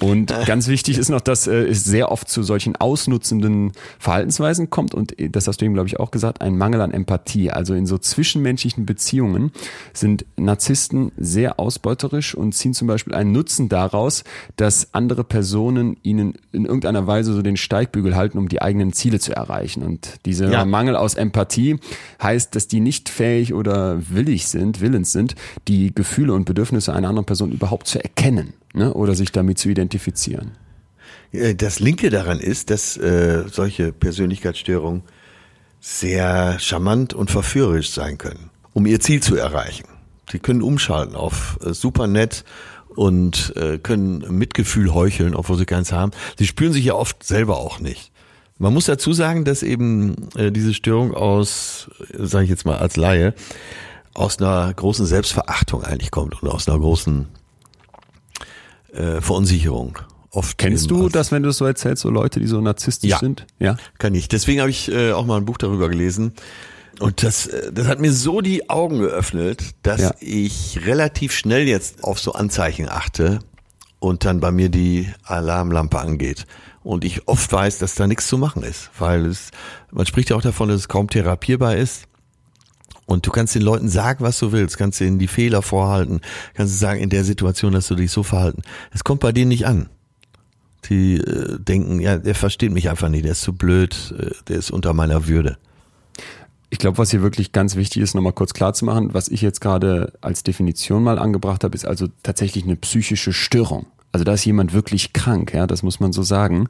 [0.00, 4.94] Und ganz wichtig ist noch, dass äh, es sehr oft zu solchen ausnutzenden Verhaltensweisen kommt
[4.94, 7.50] und äh, das hast du eben, glaube ich, auch gesagt, ein Mangel an Empathie.
[7.50, 9.52] Also in so zwischenmenschlichen Beziehungen
[9.92, 14.24] sind Narzissten sehr ausbeuterisch und ziehen zum Beispiel einen Nutzen daraus,
[14.56, 19.20] dass andere Personen ihnen in irgendeiner Weise so den Steigbügel halten, um die eigenen Ziele
[19.20, 19.82] zu erreichen.
[19.82, 20.64] Und dieser ja.
[20.64, 21.78] Mangel aus Empathie
[22.22, 25.34] heißt, dass die nicht fähig oder willig sind, willens sind,
[25.68, 28.92] die Gefühle und Bedürfnisse einer anderen Person überhaupt zu erkennen ne?
[28.94, 30.52] oder sich damit zu identifizieren.
[31.32, 35.02] Das Linke daran ist, dass äh, solche Persönlichkeitsstörungen
[35.80, 39.86] sehr charmant und verführerisch sein können, um ihr Ziel zu erreichen.
[40.30, 42.44] Sie können umschalten auf äh, super nett
[42.88, 46.10] und äh, können Mitgefühl heucheln, obwohl sie keins haben.
[46.38, 48.12] Sie spüren sich ja oft selber auch nicht.
[48.58, 52.96] Man muss dazu sagen, dass eben äh, diese Störung aus, sage ich jetzt mal als
[52.96, 53.34] Laie,
[54.12, 57.28] aus einer großen Selbstverachtung eigentlich kommt und aus einer großen
[58.92, 59.98] äh, Verunsicherung.
[60.32, 63.18] Oft Kennst du das, wenn du es so erzählst, so Leute, die so narzisstisch ja,
[63.18, 63.46] sind?
[63.58, 64.28] Ja, kann ich.
[64.28, 66.34] Deswegen habe ich äh, auch mal ein Buch darüber gelesen.
[67.00, 70.14] Und das, äh, das hat mir so die Augen geöffnet, dass ja.
[70.20, 73.40] ich relativ schnell jetzt auf so Anzeichen achte
[73.98, 76.46] und dann bei mir die Alarmlampe angeht.
[76.82, 79.50] Und ich oft weiß, dass da nichts zu machen ist, weil es,
[79.90, 82.04] man spricht ja auch davon, dass es kaum therapierbar ist.
[83.10, 86.20] Und du kannst den Leuten sagen, was du willst, kannst ihnen die Fehler vorhalten,
[86.54, 88.62] kannst sagen, in der Situation dass du dich so verhalten.
[88.92, 89.88] Es kommt bei denen nicht an.
[90.88, 94.58] Die äh, denken, ja, der versteht mich einfach nicht, der ist zu blöd, äh, der
[94.58, 95.58] ist unter meiner Würde.
[96.70, 99.42] Ich glaube, was hier wirklich ganz wichtig ist, nochmal kurz klar zu machen, was ich
[99.42, 103.86] jetzt gerade als Definition mal angebracht habe, ist also tatsächlich eine psychische Störung.
[104.12, 106.66] Also da ist jemand wirklich krank, ja, das muss man so sagen.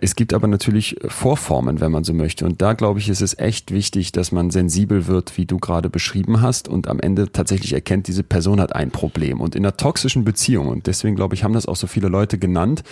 [0.00, 2.44] Es gibt aber natürlich Vorformen, wenn man so möchte.
[2.44, 5.88] Und da glaube ich, ist es echt wichtig, dass man sensibel wird, wie du gerade
[5.88, 9.40] beschrieben hast und am Ende tatsächlich erkennt, diese Person hat ein Problem.
[9.40, 12.36] Und in einer toxischen Beziehung, und deswegen glaube ich, haben das auch so viele Leute
[12.36, 12.82] genannt,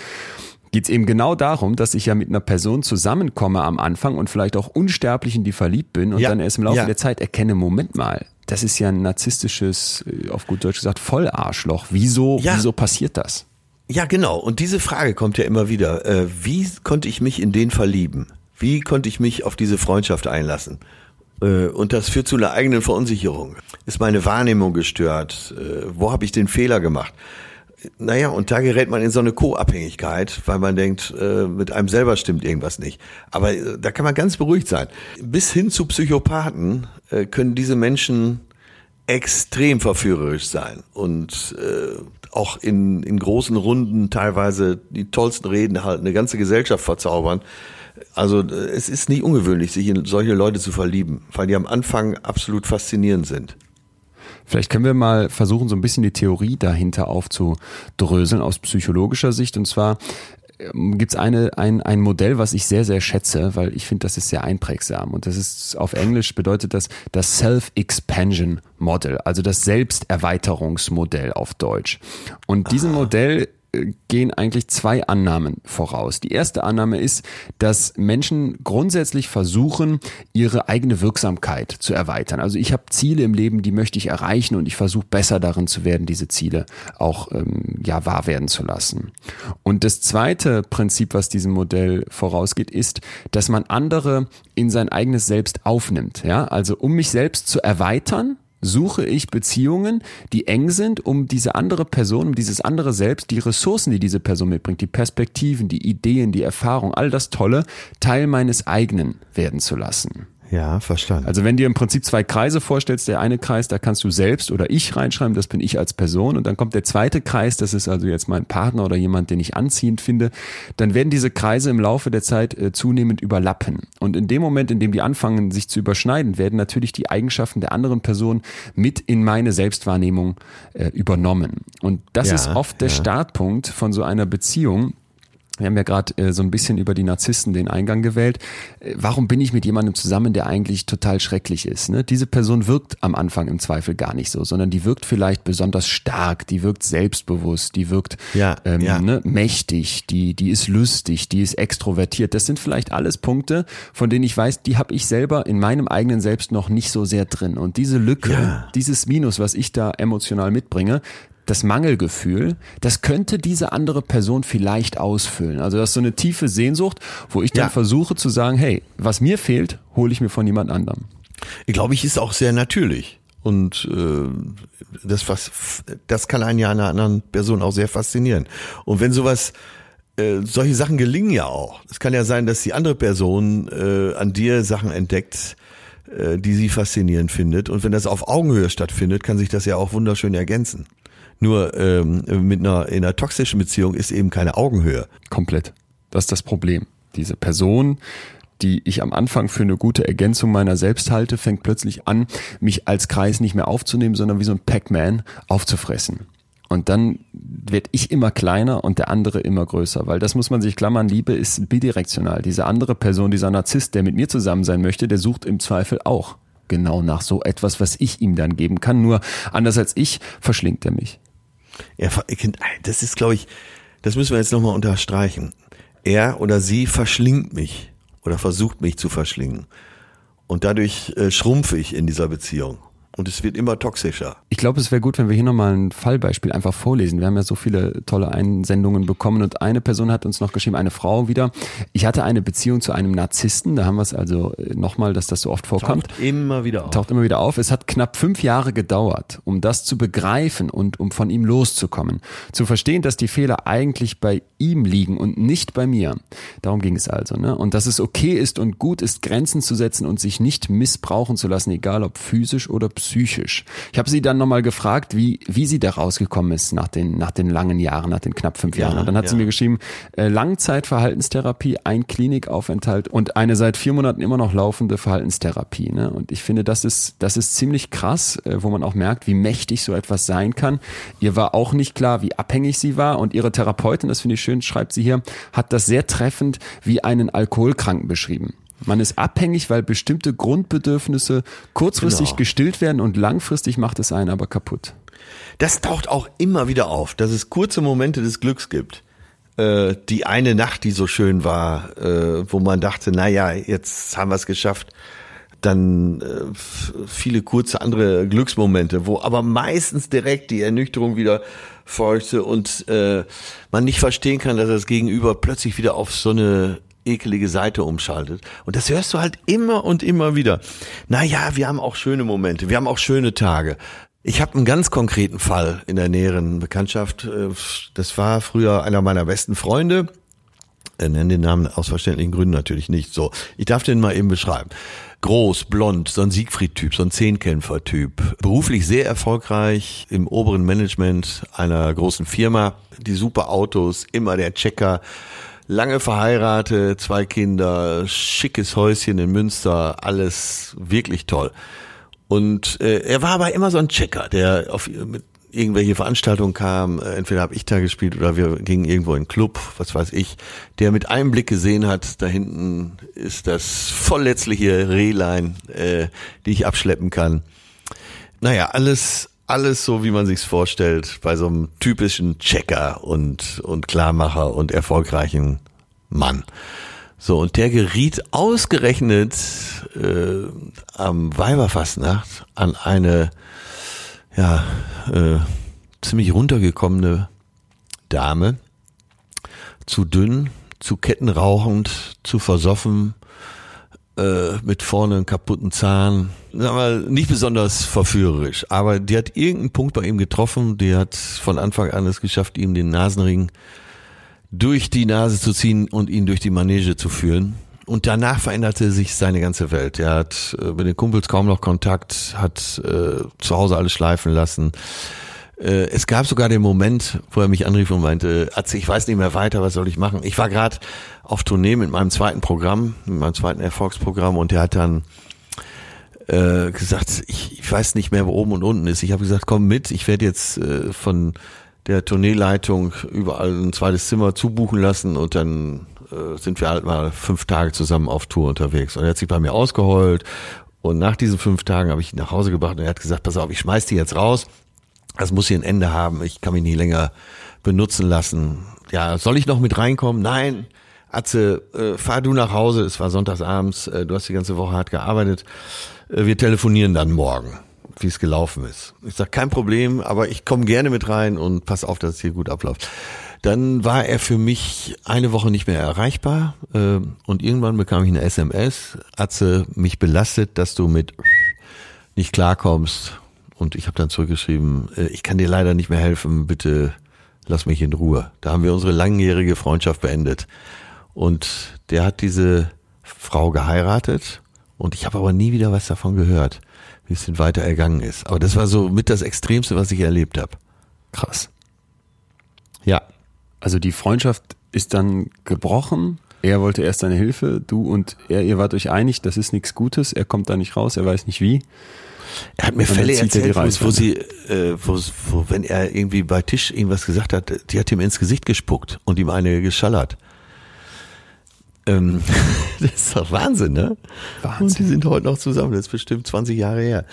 [0.72, 4.30] geht es eben genau darum, dass ich ja mit einer Person zusammenkomme am Anfang und
[4.30, 6.86] vielleicht auch unsterblich in die verliebt bin und ja, dann erst im Laufe ja.
[6.86, 10.98] der Zeit erkenne, Moment mal, das ist ja ein narzisstisches, äh, auf gut Deutsch gesagt,
[10.98, 11.86] Vollarschloch.
[11.90, 12.56] Wieso, ja.
[12.56, 13.46] wieso passiert das?
[13.90, 14.36] Ja, genau.
[14.36, 16.06] Und diese Frage kommt ja immer wieder.
[16.06, 18.28] Äh, wie konnte ich mich in den verlieben?
[18.56, 20.78] Wie konnte ich mich auf diese Freundschaft einlassen?
[21.42, 23.56] Äh, und das führt zu einer eigenen Verunsicherung.
[23.86, 25.52] Ist meine Wahrnehmung gestört?
[25.58, 27.12] Äh, wo habe ich den Fehler gemacht?
[27.98, 31.88] Naja, und da gerät man in so eine Co-Abhängigkeit, weil man denkt, äh, mit einem
[31.88, 33.00] selber stimmt irgendwas nicht.
[33.32, 34.86] Aber da kann man ganz beruhigt sein.
[35.20, 36.86] Bis hin zu Psychopathen
[37.32, 38.38] können diese Menschen
[39.08, 41.56] extrem verführerisch sein und
[42.32, 47.40] auch in, in großen Runden teilweise die tollsten Reden halten, eine ganze Gesellschaft verzaubern.
[48.14, 52.16] Also es ist nicht ungewöhnlich, sich in solche Leute zu verlieben, weil die am Anfang
[52.18, 53.56] absolut faszinierend sind.
[54.44, 59.56] Vielleicht können wir mal versuchen, so ein bisschen die Theorie dahinter aufzudröseln aus psychologischer Sicht.
[59.56, 59.98] Und zwar
[60.72, 64.16] gibt es eine, ein, ein Modell, was ich sehr, sehr schätze, weil ich finde, das
[64.16, 65.12] ist sehr einprägsam.
[65.12, 72.00] Und das ist auf Englisch bedeutet das das Self-Expansion Model, also das Selbsterweiterungsmodell auf Deutsch.
[72.46, 73.48] Und diesem Modell
[74.08, 76.20] gehen eigentlich zwei Annahmen voraus.
[76.20, 77.24] Die erste Annahme ist,
[77.58, 80.00] dass Menschen grundsätzlich versuchen,
[80.32, 82.40] ihre eigene Wirksamkeit zu erweitern.
[82.40, 85.66] Also ich habe Ziele im Leben, die möchte ich erreichen und ich versuche besser darin
[85.66, 86.66] zu werden, diese Ziele
[86.98, 89.12] auch ähm, ja wahr werden zu lassen.
[89.62, 93.00] Und das zweite Prinzip, was diesem Modell vorausgeht, ist,
[93.30, 96.22] dass man andere in sein eigenes Selbst aufnimmt.
[96.24, 100.02] Ja, also um mich selbst zu erweitern, suche ich Beziehungen,
[100.32, 104.20] die eng sind, um diese andere Person, um dieses andere Selbst, die Ressourcen, die diese
[104.20, 107.64] Person mitbringt, die Perspektiven, die Ideen, die Erfahrung, all das Tolle,
[108.00, 110.26] Teil meines eigenen werden zu lassen.
[110.50, 111.26] Ja, verstanden.
[111.26, 114.50] Also wenn dir im Prinzip zwei Kreise vorstellst, der eine Kreis, da kannst du selbst
[114.50, 117.72] oder ich reinschreiben, das bin ich als Person und dann kommt der zweite Kreis, das
[117.72, 120.30] ist also jetzt mein Partner oder jemand, den ich anziehend finde,
[120.76, 123.82] dann werden diese Kreise im Laufe der Zeit äh, zunehmend überlappen.
[124.00, 127.60] Und in dem Moment, in dem die anfangen, sich zu überschneiden, werden natürlich die Eigenschaften
[127.60, 128.42] der anderen Person
[128.74, 130.34] mit in meine Selbstwahrnehmung
[130.74, 131.58] äh, übernommen.
[131.80, 132.94] Und das ja, ist oft der ja.
[132.94, 134.94] Startpunkt von so einer Beziehung,
[135.58, 138.38] wir haben ja gerade äh, so ein bisschen über die Narzissten den Eingang gewählt.
[138.80, 141.90] Äh, warum bin ich mit jemandem zusammen, der eigentlich total schrecklich ist?
[141.90, 142.02] Ne?
[142.02, 145.86] Diese Person wirkt am Anfang im Zweifel gar nicht so, sondern die wirkt vielleicht besonders
[145.86, 149.00] stark, die wirkt selbstbewusst, die wirkt ja, ähm, ja.
[149.00, 152.34] Ne, mächtig, die, die ist lustig, die ist extrovertiert.
[152.34, 155.88] Das sind vielleicht alles Punkte, von denen ich weiß, die habe ich selber in meinem
[155.88, 157.58] eigenen Selbst noch nicht so sehr drin.
[157.58, 158.68] Und diese Lücke, ja.
[158.74, 161.02] dieses Minus, was ich da emotional mitbringe,
[161.50, 165.60] das Mangelgefühl, das könnte diese andere Person vielleicht ausfüllen.
[165.60, 167.70] Also das ist so eine tiefe Sehnsucht, wo ich dann ja.
[167.70, 171.04] versuche zu sagen, hey, was mir fehlt, hole ich mir von jemand anderem.
[171.66, 173.18] Ich glaube, ich ist auch sehr natürlich.
[173.42, 174.28] Und äh,
[175.02, 175.50] das, was,
[176.06, 178.46] das kann einen ja einer anderen Person auch sehr faszinieren.
[178.84, 179.52] Und wenn sowas,
[180.16, 181.80] äh, solche Sachen gelingen ja auch.
[181.90, 185.56] Es kann ja sein, dass die andere Person äh, an dir Sachen entdeckt,
[186.16, 187.70] äh, die sie faszinierend findet.
[187.70, 190.86] Und wenn das auf Augenhöhe stattfindet, kann sich das ja auch wunderschön ergänzen.
[191.40, 195.08] Nur ähm, mit einer in einer toxischen Beziehung ist eben keine Augenhöhe.
[195.30, 195.72] Komplett.
[196.10, 196.86] Das ist das Problem.
[197.16, 197.98] Diese Person,
[198.62, 202.26] die ich am Anfang für eine gute Ergänzung meiner selbst halte, fängt plötzlich an,
[202.60, 206.26] mich als Kreis nicht mehr aufzunehmen, sondern wie so ein Pac-Man aufzufressen.
[206.68, 210.62] Und dann wird ich immer kleiner und der andere immer größer, weil das muss man
[210.62, 212.42] sich klammern, Liebe ist bidirektional.
[212.42, 215.98] Diese andere Person, dieser Narzisst, der mit mir zusammen sein möchte, der sucht im Zweifel
[216.04, 216.36] auch
[216.68, 219.02] genau nach so etwas, was ich ihm dann geben kann.
[219.02, 219.20] Nur
[219.50, 221.18] anders als ich verschlingt er mich.
[221.96, 222.10] Er,
[222.82, 223.46] das ist, glaube ich,
[224.02, 225.52] das müssen wir jetzt nochmal unterstreichen.
[226.04, 229.66] Er oder sie verschlingt mich oder versucht mich zu verschlingen.
[230.46, 232.78] Und dadurch äh, schrumpfe ich in dieser Beziehung.
[233.20, 234.38] Und es wird immer toxischer.
[234.48, 237.20] Ich glaube, es wäre gut, wenn wir hier nochmal ein Fallbeispiel einfach vorlesen.
[237.20, 240.74] Wir haben ja so viele tolle Einsendungen bekommen und eine Person hat uns noch geschrieben,
[240.74, 241.50] eine Frau wieder.
[241.92, 245.26] Ich hatte eine Beziehung zu einem Narzissten, da haben wir es also äh, nochmal, dass
[245.26, 246.08] das so oft vorkommt.
[246.08, 246.90] Taucht immer wieder auf.
[246.92, 247.58] Taucht immer wieder auf.
[247.58, 252.22] Es hat knapp fünf Jahre gedauert, um das zu begreifen und um von ihm loszukommen.
[252.52, 256.16] Zu verstehen, dass die Fehler eigentlich bei ihm liegen und nicht bei mir.
[256.62, 257.36] Darum ging es also.
[257.36, 257.54] Ne?
[257.54, 261.36] Und dass es okay ist und gut ist, Grenzen zu setzen und sich nicht missbrauchen
[261.36, 263.64] zu lassen, egal ob physisch oder psychisch psychisch.
[263.92, 267.32] Ich habe sie dann nochmal gefragt, wie, wie sie da rausgekommen ist nach den, nach
[267.32, 268.98] den langen Jahren, nach den knapp fünf Jahren.
[268.98, 269.30] Und dann hat ja.
[269.30, 269.78] sie mir geschrieben,
[270.16, 275.90] äh, Langzeitverhaltenstherapie, ein Klinikaufenthalt und eine seit vier Monaten immer noch laufende Verhaltenstherapie.
[275.90, 276.10] Ne?
[276.10, 279.34] Und ich finde, das ist, das ist ziemlich krass, äh, wo man auch merkt, wie
[279.34, 280.78] mächtig so etwas sein kann.
[281.18, 284.40] Ihr war auch nicht klar, wie abhängig sie war und ihre Therapeutin, das finde ich
[284.40, 288.54] schön, schreibt sie hier, hat das sehr treffend wie einen Alkoholkranken beschrieben.
[288.86, 291.42] Man ist abhängig, weil bestimmte Grundbedürfnisse
[291.74, 292.36] kurzfristig genau.
[292.38, 294.94] gestillt werden und langfristig macht es einen aber kaputt.
[295.58, 299.02] Das taucht auch immer wieder auf, dass es kurze Momente des Glücks gibt.
[299.56, 304.16] Äh, die eine Nacht, die so schön war, äh, wo man dachte, na ja, jetzt
[304.16, 304.94] haben wir es geschafft.
[305.60, 311.42] Dann äh, viele kurze andere Glücksmomente, wo aber meistens direkt die Ernüchterung wieder
[311.84, 313.24] folgte und äh,
[313.70, 316.78] man nicht verstehen kann, dass das Gegenüber plötzlich wieder auf so eine
[317.10, 318.42] ekelige Seite umschaltet.
[318.64, 320.60] Und das hörst du halt immer und immer wieder.
[321.08, 323.76] Naja, wir haben auch schöne Momente, wir haben auch schöne Tage.
[324.22, 327.26] Ich habe einen ganz konkreten Fall in der näheren Bekanntschaft.
[327.94, 330.08] Das war früher einer meiner besten Freunde.
[330.98, 333.14] Er nennt den Namen aus verständlichen Gründen natürlich nicht.
[333.14, 334.68] So, ich darf den mal eben beschreiben.
[335.22, 338.38] Groß, blond, so ein Siegfried-Typ, so ein Zehnkämpfer-Typ.
[338.42, 342.74] Beruflich sehr erfolgreich im oberen Management einer großen Firma.
[342.98, 345.00] Die super Autos, immer der Checker
[345.70, 351.52] lange verheiratet, zwei Kinder, schickes Häuschen in Münster, alles wirklich toll.
[352.26, 357.00] Und äh, er war aber immer so ein Checker, der auf mit irgendwelche Veranstaltungen kam,
[357.00, 360.12] äh, entweder habe ich da gespielt oder wir gingen irgendwo in einen Club, was weiß
[360.12, 360.36] ich,
[360.80, 366.08] der mit einem Blick gesehen hat, da hinten ist das vollletzliche Rehlein, äh,
[366.46, 367.42] die ich abschleppen kann.
[368.40, 373.88] Naja, alles alles so, wie man sich's vorstellt, bei so einem typischen Checker und, und
[373.88, 375.58] Klarmacher und erfolgreichen
[376.08, 376.44] Mann.
[377.18, 379.34] So, und der geriet ausgerechnet
[379.94, 380.44] äh,
[380.94, 383.30] am Weiberfastnacht an eine
[384.36, 384.64] ja,
[385.12, 385.38] äh,
[386.00, 387.28] ziemlich runtergekommene
[388.08, 388.56] Dame,
[389.84, 393.14] zu dünn, zu kettenrauchend, zu versoffen,
[394.16, 396.30] äh, mit vorne einen kaputten Zahn.
[396.52, 401.14] Sag mal, nicht besonders verführerisch, aber die hat irgendeinen Punkt bei ihm getroffen, die hat
[401.14, 403.50] von Anfang an es geschafft, ihm den Nasenring
[404.50, 407.54] durch die Nase zu ziehen und ihn durch die Manege zu führen.
[407.86, 409.98] Und danach veränderte sich seine ganze Welt.
[409.98, 414.32] Er hat äh, mit den Kumpels kaum noch Kontakt, hat äh, zu Hause alles schleifen
[414.32, 414.72] lassen.
[415.60, 419.06] Äh, es gab sogar den Moment, wo er mich anrief und meinte, Atze, ich weiß
[419.06, 420.20] nicht mehr weiter, was soll ich machen?
[420.22, 420.78] Ich war gerade
[421.22, 425.02] auf Tournee mit meinem zweiten Programm, mit meinem zweiten Erfolgsprogramm und er hat dann
[426.28, 429.02] äh, gesagt, ich, ich weiß nicht mehr, wo oben und unten ist.
[429.02, 431.34] Ich habe gesagt, komm mit, ich werde jetzt äh, von
[431.86, 437.10] der Tourneeleitung überall ein zweites Zimmer zubuchen lassen und dann äh, sind wir halt mal
[437.10, 438.96] fünf Tage zusammen auf Tour unterwegs.
[438.96, 440.24] Und er hat sich bei mir ausgeheult
[440.82, 443.24] und nach diesen fünf Tagen habe ich ihn nach Hause gebracht und er hat gesagt,
[443.24, 444.46] pass auf, ich schmeiß die jetzt raus.
[445.20, 446.22] Das muss hier ein Ende haben.
[446.22, 447.12] Ich kann mich nie länger
[447.62, 448.58] benutzen lassen.
[448.90, 450.22] Ja, soll ich noch mit reinkommen?
[450.22, 450.66] Nein.
[451.12, 452.82] Atze, äh, fahr du nach Hause.
[452.82, 453.86] Es war sonntagsabends.
[453.88, 455.44] Äh, du hast die ganze Woche hart gearbeitet.
[456.08, 457.58] Äh, wir telefonieren dann morgen
[457.98, 458.94] wie es gelaufen ist.
[459.06, 462.20] Ich sage, kein Problem, aber ich komme gerne mit rein und pass auf, dass es
[462.20, 462.88] hier gut abläuft.
[463.42, 468.10] Dann war er für mich eine Woche nicht mehr erreichbar äh, und irgendwann bekam ich
[468.10, 471.12] eine SMS, Atze, mich belastet, dass du mit
[472.16, 473.19] nicht klarkommst.
[473.60, 476.92] Und ich habe dann zurückgeschrieben, äh, ich kann dir leider nicht mehr helfen, bitte
[477.46, 478.30] lass mich in Ruhe.
[478.40, 480.46] Da haben wir unsere langjährige Freundschaft beendet.
[481.14, 482.70] Und der hat diese
[483.02, 484.42] Frau geheiratet
[484.78, 486.60] und ich habe aber nie wieder was davon gehört
[487.10, 488.26] bisschen weiter ergangen ist.
[488.28, 490.52] Aber das war so mit das Extremste, was ich erlebt habe.
[491.12, 491.50] Krass.
[492.84, 493.02] Ja.
[493.58, 496.18] Also die Freundschaft ist dann gebrochen.
[496.42, 499.74] Er wollte erst seine Hilfe, du und er, ihr wart euch einig, das ist nichts
[499.74, 500.12] Gutes.
[500.12, 501.62] Er kommt da nicht raus, er weiß nicht wie.
[502.56, 504.98] Er hat mir Fälle erzählt, wo, wo sie, äh, wo,
[505.30, 508.98] wo, wenn er irgendwie bei Tisch irgendwas gesagt hat, die hat ihm ins Gesicht gespuckt
[509.04, 510.16] und ihm eine geschallert.
[511.86, 512.22] Ähm,
[512.80, 513.96] das ist doch Wahnsinn, ne?
[514.42, 514.66] Wahnsinn.
[514.66, 517.04] Und die sind heute noch zusammen, das ist bestimmt 20 Jahre her.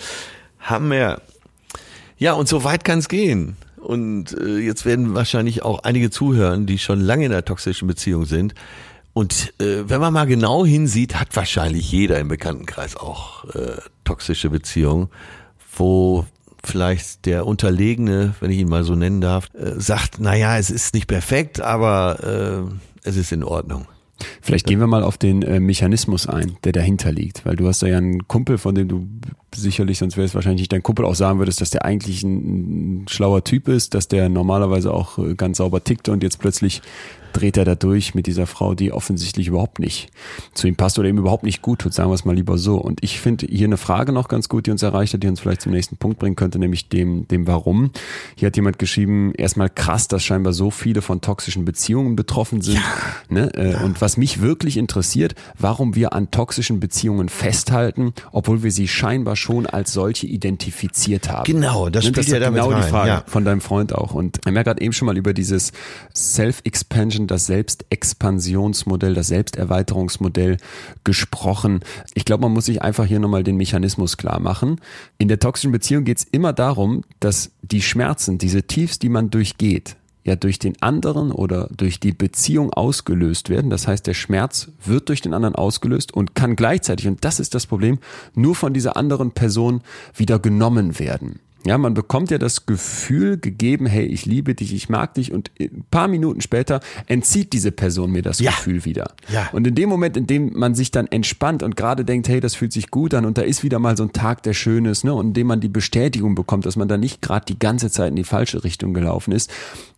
[0.60, 1.20] Hammer.
[2.18, 3.56] Ja, und so weit kann es gehen.
[3.76, 8.24] Und äh, jetzt werden wahrscheinlich auch einige zuhören, die schon lange in einer toxischen Beziehung
[8.26, 8.54] sind.
[9.18, 14.48] Und äh, wenn man mal genau hinsieht, hat wahrscheinlich jeder im Bekanntenkreis auch äh, toxische
[14.48, 15.08] Beziehungen,
[15.76, 16.24] wo
[16.62, 20.70] vielleicht der Unterlegene, wenn ich ihn mal so nennen darf, äh, sagt, na ja, es
[20.70, 22.68] ist nicht perfekt, aber
[23.02, 23.88] äh, es ist in Ordnung.
[24.40, 27.82] Vielleicht gehen wir mal auf den äh, Mechanismus ein, der dahinter liegt, weil du hast
[27.82, 29.08] ja einen Kumpel, von dem du
[29.54, 33.06] sicherlich, sonst wäre es wahrscheinlich nicht dein Kumpel, auch sagen würdest, dass der eigentlich ein,
[33.08, 36.82] schlauer Typ ist, dass der normalerweise auch äh, ganz sauber tickt und jetzt plötzlich
[37.32, 40.10] dreht er da durch mit dieser Frau, die offensichtlich überhaupt nicht
[40.54, 42.76] zu ihm passt oder ihm überhaupt nicht gut tut, sagen wir es mal lieber so.
[42.76, 45.40] Und ich finde hier eine Frage noch ganz gut, die uns erreicht hat, die uns
[45.40, 47.90] vielleicht zum nächsten Punkt bringen könnte, nämlich dem, dem Warum.
[48.34, 52.76] Hier hat jemand geschrieben, erstmal krass, dass scheinbar so viele von toxischen Beziehungen betroffen sind.
[52.76, 52.82] Ja.
[53.28, 53.54] Ne?
[53.54, 53.84] Äh, ja.
[53.84, 59.36] Und was mich wirklich interessiert, warum wir an toxischen Beziehungen festhalten, obwohl wir sie scheinbar
[59.36, 61.44] schon als solche identifiziert haben.
[61.44, 62.12] Genau, das ne?
[62.12, 62.82] das ja damit genau rein.
[62.82, 63.24] die Frage ja.
[63.26, 64.14] von deinem Freund auch.
[64.14, 65.72] Und wir haben ja gerade eben schon mal über dieses
[66.14, 70.56] Self-Expansion das Selbstexpansionsmodell, das Selbsterweiterungsmodell
[71.04, 71.80] gesprochen.
[72.14, 74.80] Ich glaube, man muss sich einfach hier nochmal den Mechanismus klar machen.
[75.18, 79.30] In der toxischen Beziehung geht es immer darum, dass die Schmerzen, diese Tiefs, die man
[79.30, 79.96] durchgeht,
[80.28, 83.70] ja durch den anderen oder durch die Beziehung ausgelöst werden.
[83.70, 87.54] Das heißt, der Schmerz wird durch den anderen ausgelöst und kann gleichzeitig, und das ist
[87.54, 87.98] das Problem,
[88.34, 89.82] nur von dieser anderen Person
[90.14, 91.40] wieder genommen werden.
[91.66, 95.50] Ja, man bekommt ja das Gefühl gegeben, hey, ich liebe dich, ich mag dich und
[95.60, 98.52] ein paar Minuten später entzieht diese Person mir das ja.
[98.52, 99.12] Gefühl wieder.
[99.28, 99.48] Ja.
[99.52, 102.54] Und in dem Moment, in dem man sich dann entspannt und gerade denkt, hey, das
[102.54, 105.04] fühlt sich gut an und da ist wieder mal so ein Tag, der schön ist,
[105.04, 107.90] ne, und in dem man die Bestätigung bekommt, dass man da nicht gerade die ganze
[107.90, 109.50] Zeit in die falsche Richtung gelaufen ist,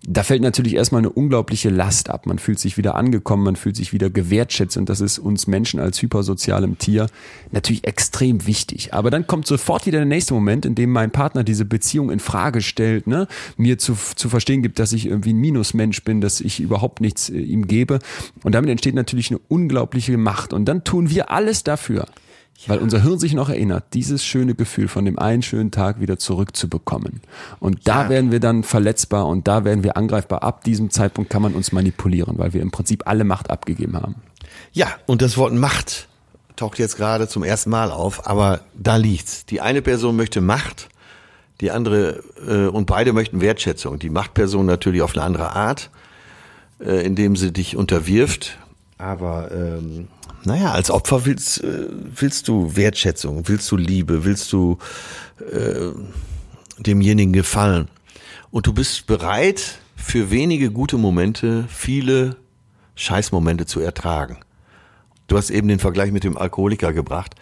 [0.06, 2.24] da fällt natürlich erstmal eine unglaubliche Last ab.
[2.24, 5.78] Man fühlt sich wieder angekommen, man fühlt sich wieder gewertschätzt und das ist uns Menschen
[5.78, 7.06] als hypersozialem Tier
[7.50, 8.94] natürlich extrem wichtig.
[8.94, 12.18] Aber dann kommt sofort wieder der nächste Moment, in dem mein Partner diese Beziehung in
[12.18, 13.28] Frage stellt, ne,
[13.58, 17.28] mir zu, zu verstehen gibt, dass ich irgendwie ein Minusmensch bin, dass ich überhaupt nichts
[17.28, 17.98] äh, ihm gebe.
[18.42, 20.54] Und damit entsteht natürlich eine unglaubliche Macht.
[20.54, 22.06] Und dann tun wir alles dafür,
[22.68, 26.18] weil unser Hirn sich noch erinnert, dieses schöne Gefühl von dem einen schönen Tag wieder
[26.18, 27.20] zurückzubekommen.
[27.58, 28.08] Und da ja.
[28.08, 30.42] werden wir dann verletzbar und da werden wir angreifbar.
[30.42, 34.16] Ab diesem Zeitpunkt kann man uns manipulieren, weil wir im Prinzip alle Macht abgegeben haben.
[34.72, 36.08] Ja, und das Wort Macht
[36.56, 39.46] taucht jetzt gerade zum ersten Mal auf, aber da liegt's.
[39.46, 40.90] Die eine Person möchte Macht,
[41.60, 43.98] die andere äh, und beide möchten Wertschätzung.
[43.98, 45.90] Die Machtperson natürlich auf eine andere Art,
[46.78, 48.58] äh, indem sie dich unterwirft.
[48.98, 50.08] Aber ähm,
[50.44, 54.78] naja, als Opfer willst, äh, willst du Wertschätzung, willst du Liebe, willst du
[55.40, 55.92] äh,
[56.78, 57.88] demjenigen gefallen.
[58.50, 62.36] Und du bist bereit, für wenige gute Momente viele
[62.94, 64.38] Scheißmomente zu ertragen.
[65.26, 67.36] Du hast eben den Vergleich mit dem Alkoholiker gebracht.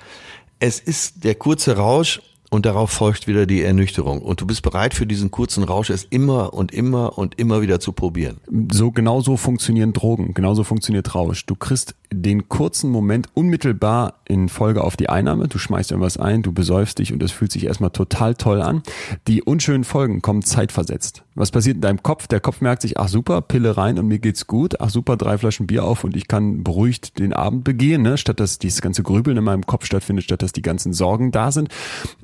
[0.59, 2.21] Es ist der kurze Rausch
[2.51, 4.23] und darauf folgt wieder die Ernüchterung.
[4.23, 7.81] Und du bist bereit für diesen kurzen Rausch, es immer und immer und immer wieder
[7.81, 8.39] zu probieren.
[8.73, 11.47] So genauso funktionieren Drogen, genauso funktioniert Rausch.
[11.47, 15.49] Du kriegst den kurzen Moment unmittelbar in Folge auf die Einnahme.
[15.49, 18.83] Du schmeißt irgendwas ein, du besäufst dich und es fühlt sich erstmal total toll an.
[19.27, 21.23] Die unschönen Folgen kommen zeitversetzt.
[21.35, 22.27] Was passiert in deinem Kopf?
[22.27, 24.81] Der Kopf merkt sich, ach super, Pille rein und mir geht's gut.
[24.81, 28.19] Ach super, drei Flaschen Bier auf und ich kann beruhigt den Abend begehen, ne?
[28.19, 31.53] statt dass dieses ganze Grübeln in meinem Kopf stattfindet, statt dass die ganzen Sorgen da
[31.53, 31.69] sind.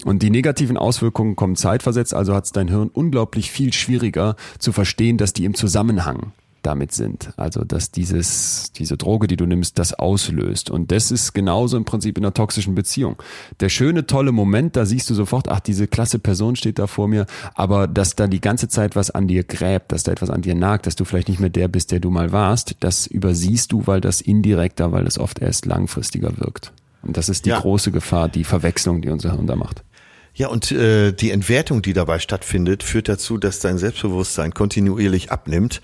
[0.04, 4.72] Und die negativen Auswirkungen kommen zeitversetzt, also hat es dein Hirn unglaublich viel schwieriger zu
[4.72, 6.32] verstehen, dass die im Zusammenhang
[6.66, 7.32] damit sind.
[7.36, 10.70] Also, dass dieses, diese Droge, die du nimmst, das auslöst.
[10.70, 13.16] Und das ist genauso im Prinzip in einer toxischen Beziehung.
[13.60, 17.08] Der schöne, tolle Moment, da siehst du sofort, ach, diese klasse Person steht da vor
[17.08, 20.42] mir, aber dass da die ganze Zeit was an dir gräbt, dass da etwas an
[20.42, 23.72] dir nagt, dass du vielleicht nicht mehr der bist, der du mal warst, das übersiehst
[23.72, 26.72] du, weil das indirekter, weil das oft erst langfristiger wirkt.
[27.02, 27.60] Und das ist die ja.
[27.60, 29.84] große Gefahr, die Verwechslung, die unser Hirn da macht.
[30.36, 35.80] Ja, und äh, die Entwertung, die dabei stattfindet, führt dazu, dass dein Selbstbewusstsein kontinuierlich abnimmt.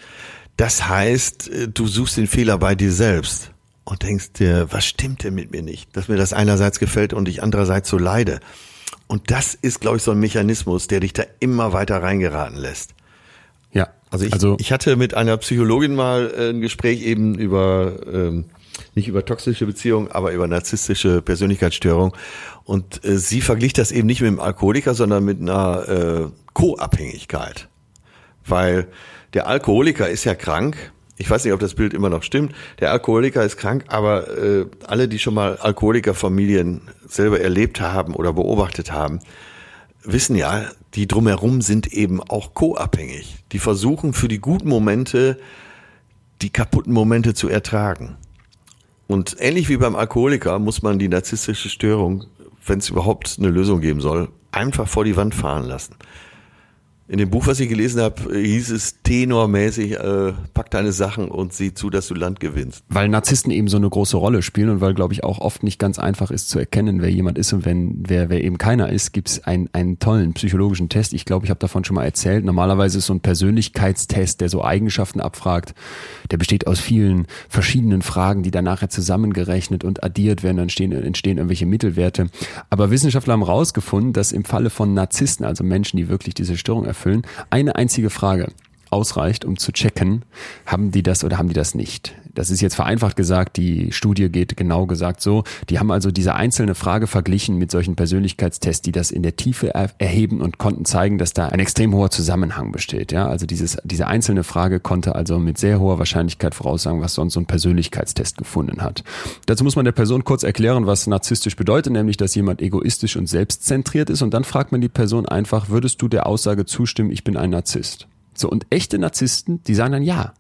[0.61, 3.51] Das heißt, äh, du suchst den Fehler bei dir selbst
[3.85, 5.97] und denkst dir, was stimmt denn mit mir nicht?
[5.97, 8.41] Dass mir das einerseits gefällt und ich andererseits so leide.
[9.07, 12.91] Und das ist, glaube ich, so ein Mechanismus, der dich da immer weiter reingeraten lässt.
[13.73, 13.89] Ja.
[14.11, 18.45] Also ich, also ich hatte mit einer Psychologin mal äh, ein Gespräch eben über, ähm,
[18.95, 22.15] nicht über toxische Beziehungen, aber über narzisstische Persönlichkeitsstörung.
[22.65, 27.69] Und äh, sie verglich das eben nicht mit dem Alkoholiker, sondern mit einer äh, Co-Abhängigkeit.
[28.45, 28.89] Weil
[29.35, 30.93] der Alkoholiker ist ja krank.
[31.17, 32.55] Ich weiß nicht, ob das Bild immer noch stimmt.
[32.81, 38.33] Der Alkoholiker ist krank, aber äh, alle, die schon mal Alkoholikerfamilien selber erlebt haben oder
[38.33, 39.21] beobachtet haben,
[40.03, 40.65] wissen ja,
[40.95, 43.37] die drumherum sind eben auch co-abhängig.
[43.53, 45.39] Die versuchen für die guten Momente
[46.43, 48.17] die kaputten Momente zu ertragen.
[49.07, 52.25] Und ähnlich wie beim Alkoholiker muss man die narzisstische Störung,
[52.65, 55.97] wenn es überhaupt eine Lösung geben soll, einfach vor die Wand fahren lassen
[57.11, 61.53] In dem Buch, was ich gelesen habe, hieß es tenormäßig, äh, pack deine Sachen und
[61.53, 62.85] sieh zu, dass du Land gewinnst.
[62.89, 65.81] Weil Narzissten eben so eine große Rolle spielen und weil, glaube ich, auch oft nicht
[65.81, 69.13] ganz einfach ist zu erkennen, wer jemand ist und wenn wer, wer eben keiner ist,
[69.13, 71.13] gibt es ein, einen tollen psychologischen Test.
[71.13, 72.45] Ich glaube, ich habe davon schon mal erzählt.
[72.45, 75.75] Normalerweise ist so ein Persönlichkeitstest, der so Eigenschaften abfragt,
[76.31, 80.93] der besteht aus vielen verschiedenen Fragen, die dann nachher zusammengerechnet und addiert werden, dann stehen,
[80.93, 82.29] entstehen irgendwelche Mittelwerte.
[82.71, 86.85] Aber Wissenschaftler haben herausgefunden, dass im Falle von Narzissten, also Menschen, die wirklich diese Störung
[86.85, 87.23] erfüllen, erfüllen.
[87.49, 88.53] Eine einzige Frage
[88.91, 90.25] ausreicht, um zu checken,
[90.67, 92.15] haben die das oder haben die das nicht.
[92.35, 95.45] Das ist jetzt vereinfacht gesagt, die Studie geht genau gesagt so.
[95.69, 99.75] Die haben also diese einzelne Frage verglichen mit solchen Persönlichkeitstests, die das in der Tiefe
[99.75, 103.13] erheben und konnten zeigen, dass da ein extrem hoher Zusammenhang besteht.
[103.13, 107.35] Ja, also dieses, diese einzelne Frage konnte also mit sehr hoher Wahrscheinlichkeit voraussagen, was sonst
[107.35, 109.05] so ein Persönlichkeitstest gefunden hat.
[109.47, 113.29] Dazu muss man der Person kurz erklären, was narzisstisch bedeutet, nämlich, dass jemand egoistisch und
[113.29, 117.25] selbstzentriert ist und dann fragt man die Person einfach, würdest du der Aussage zustimmen, ich
[117.25, 118.07] bin ein Narzisst?
[118.35, 120.33] So, und echte Narzissten, die sagen dann ja.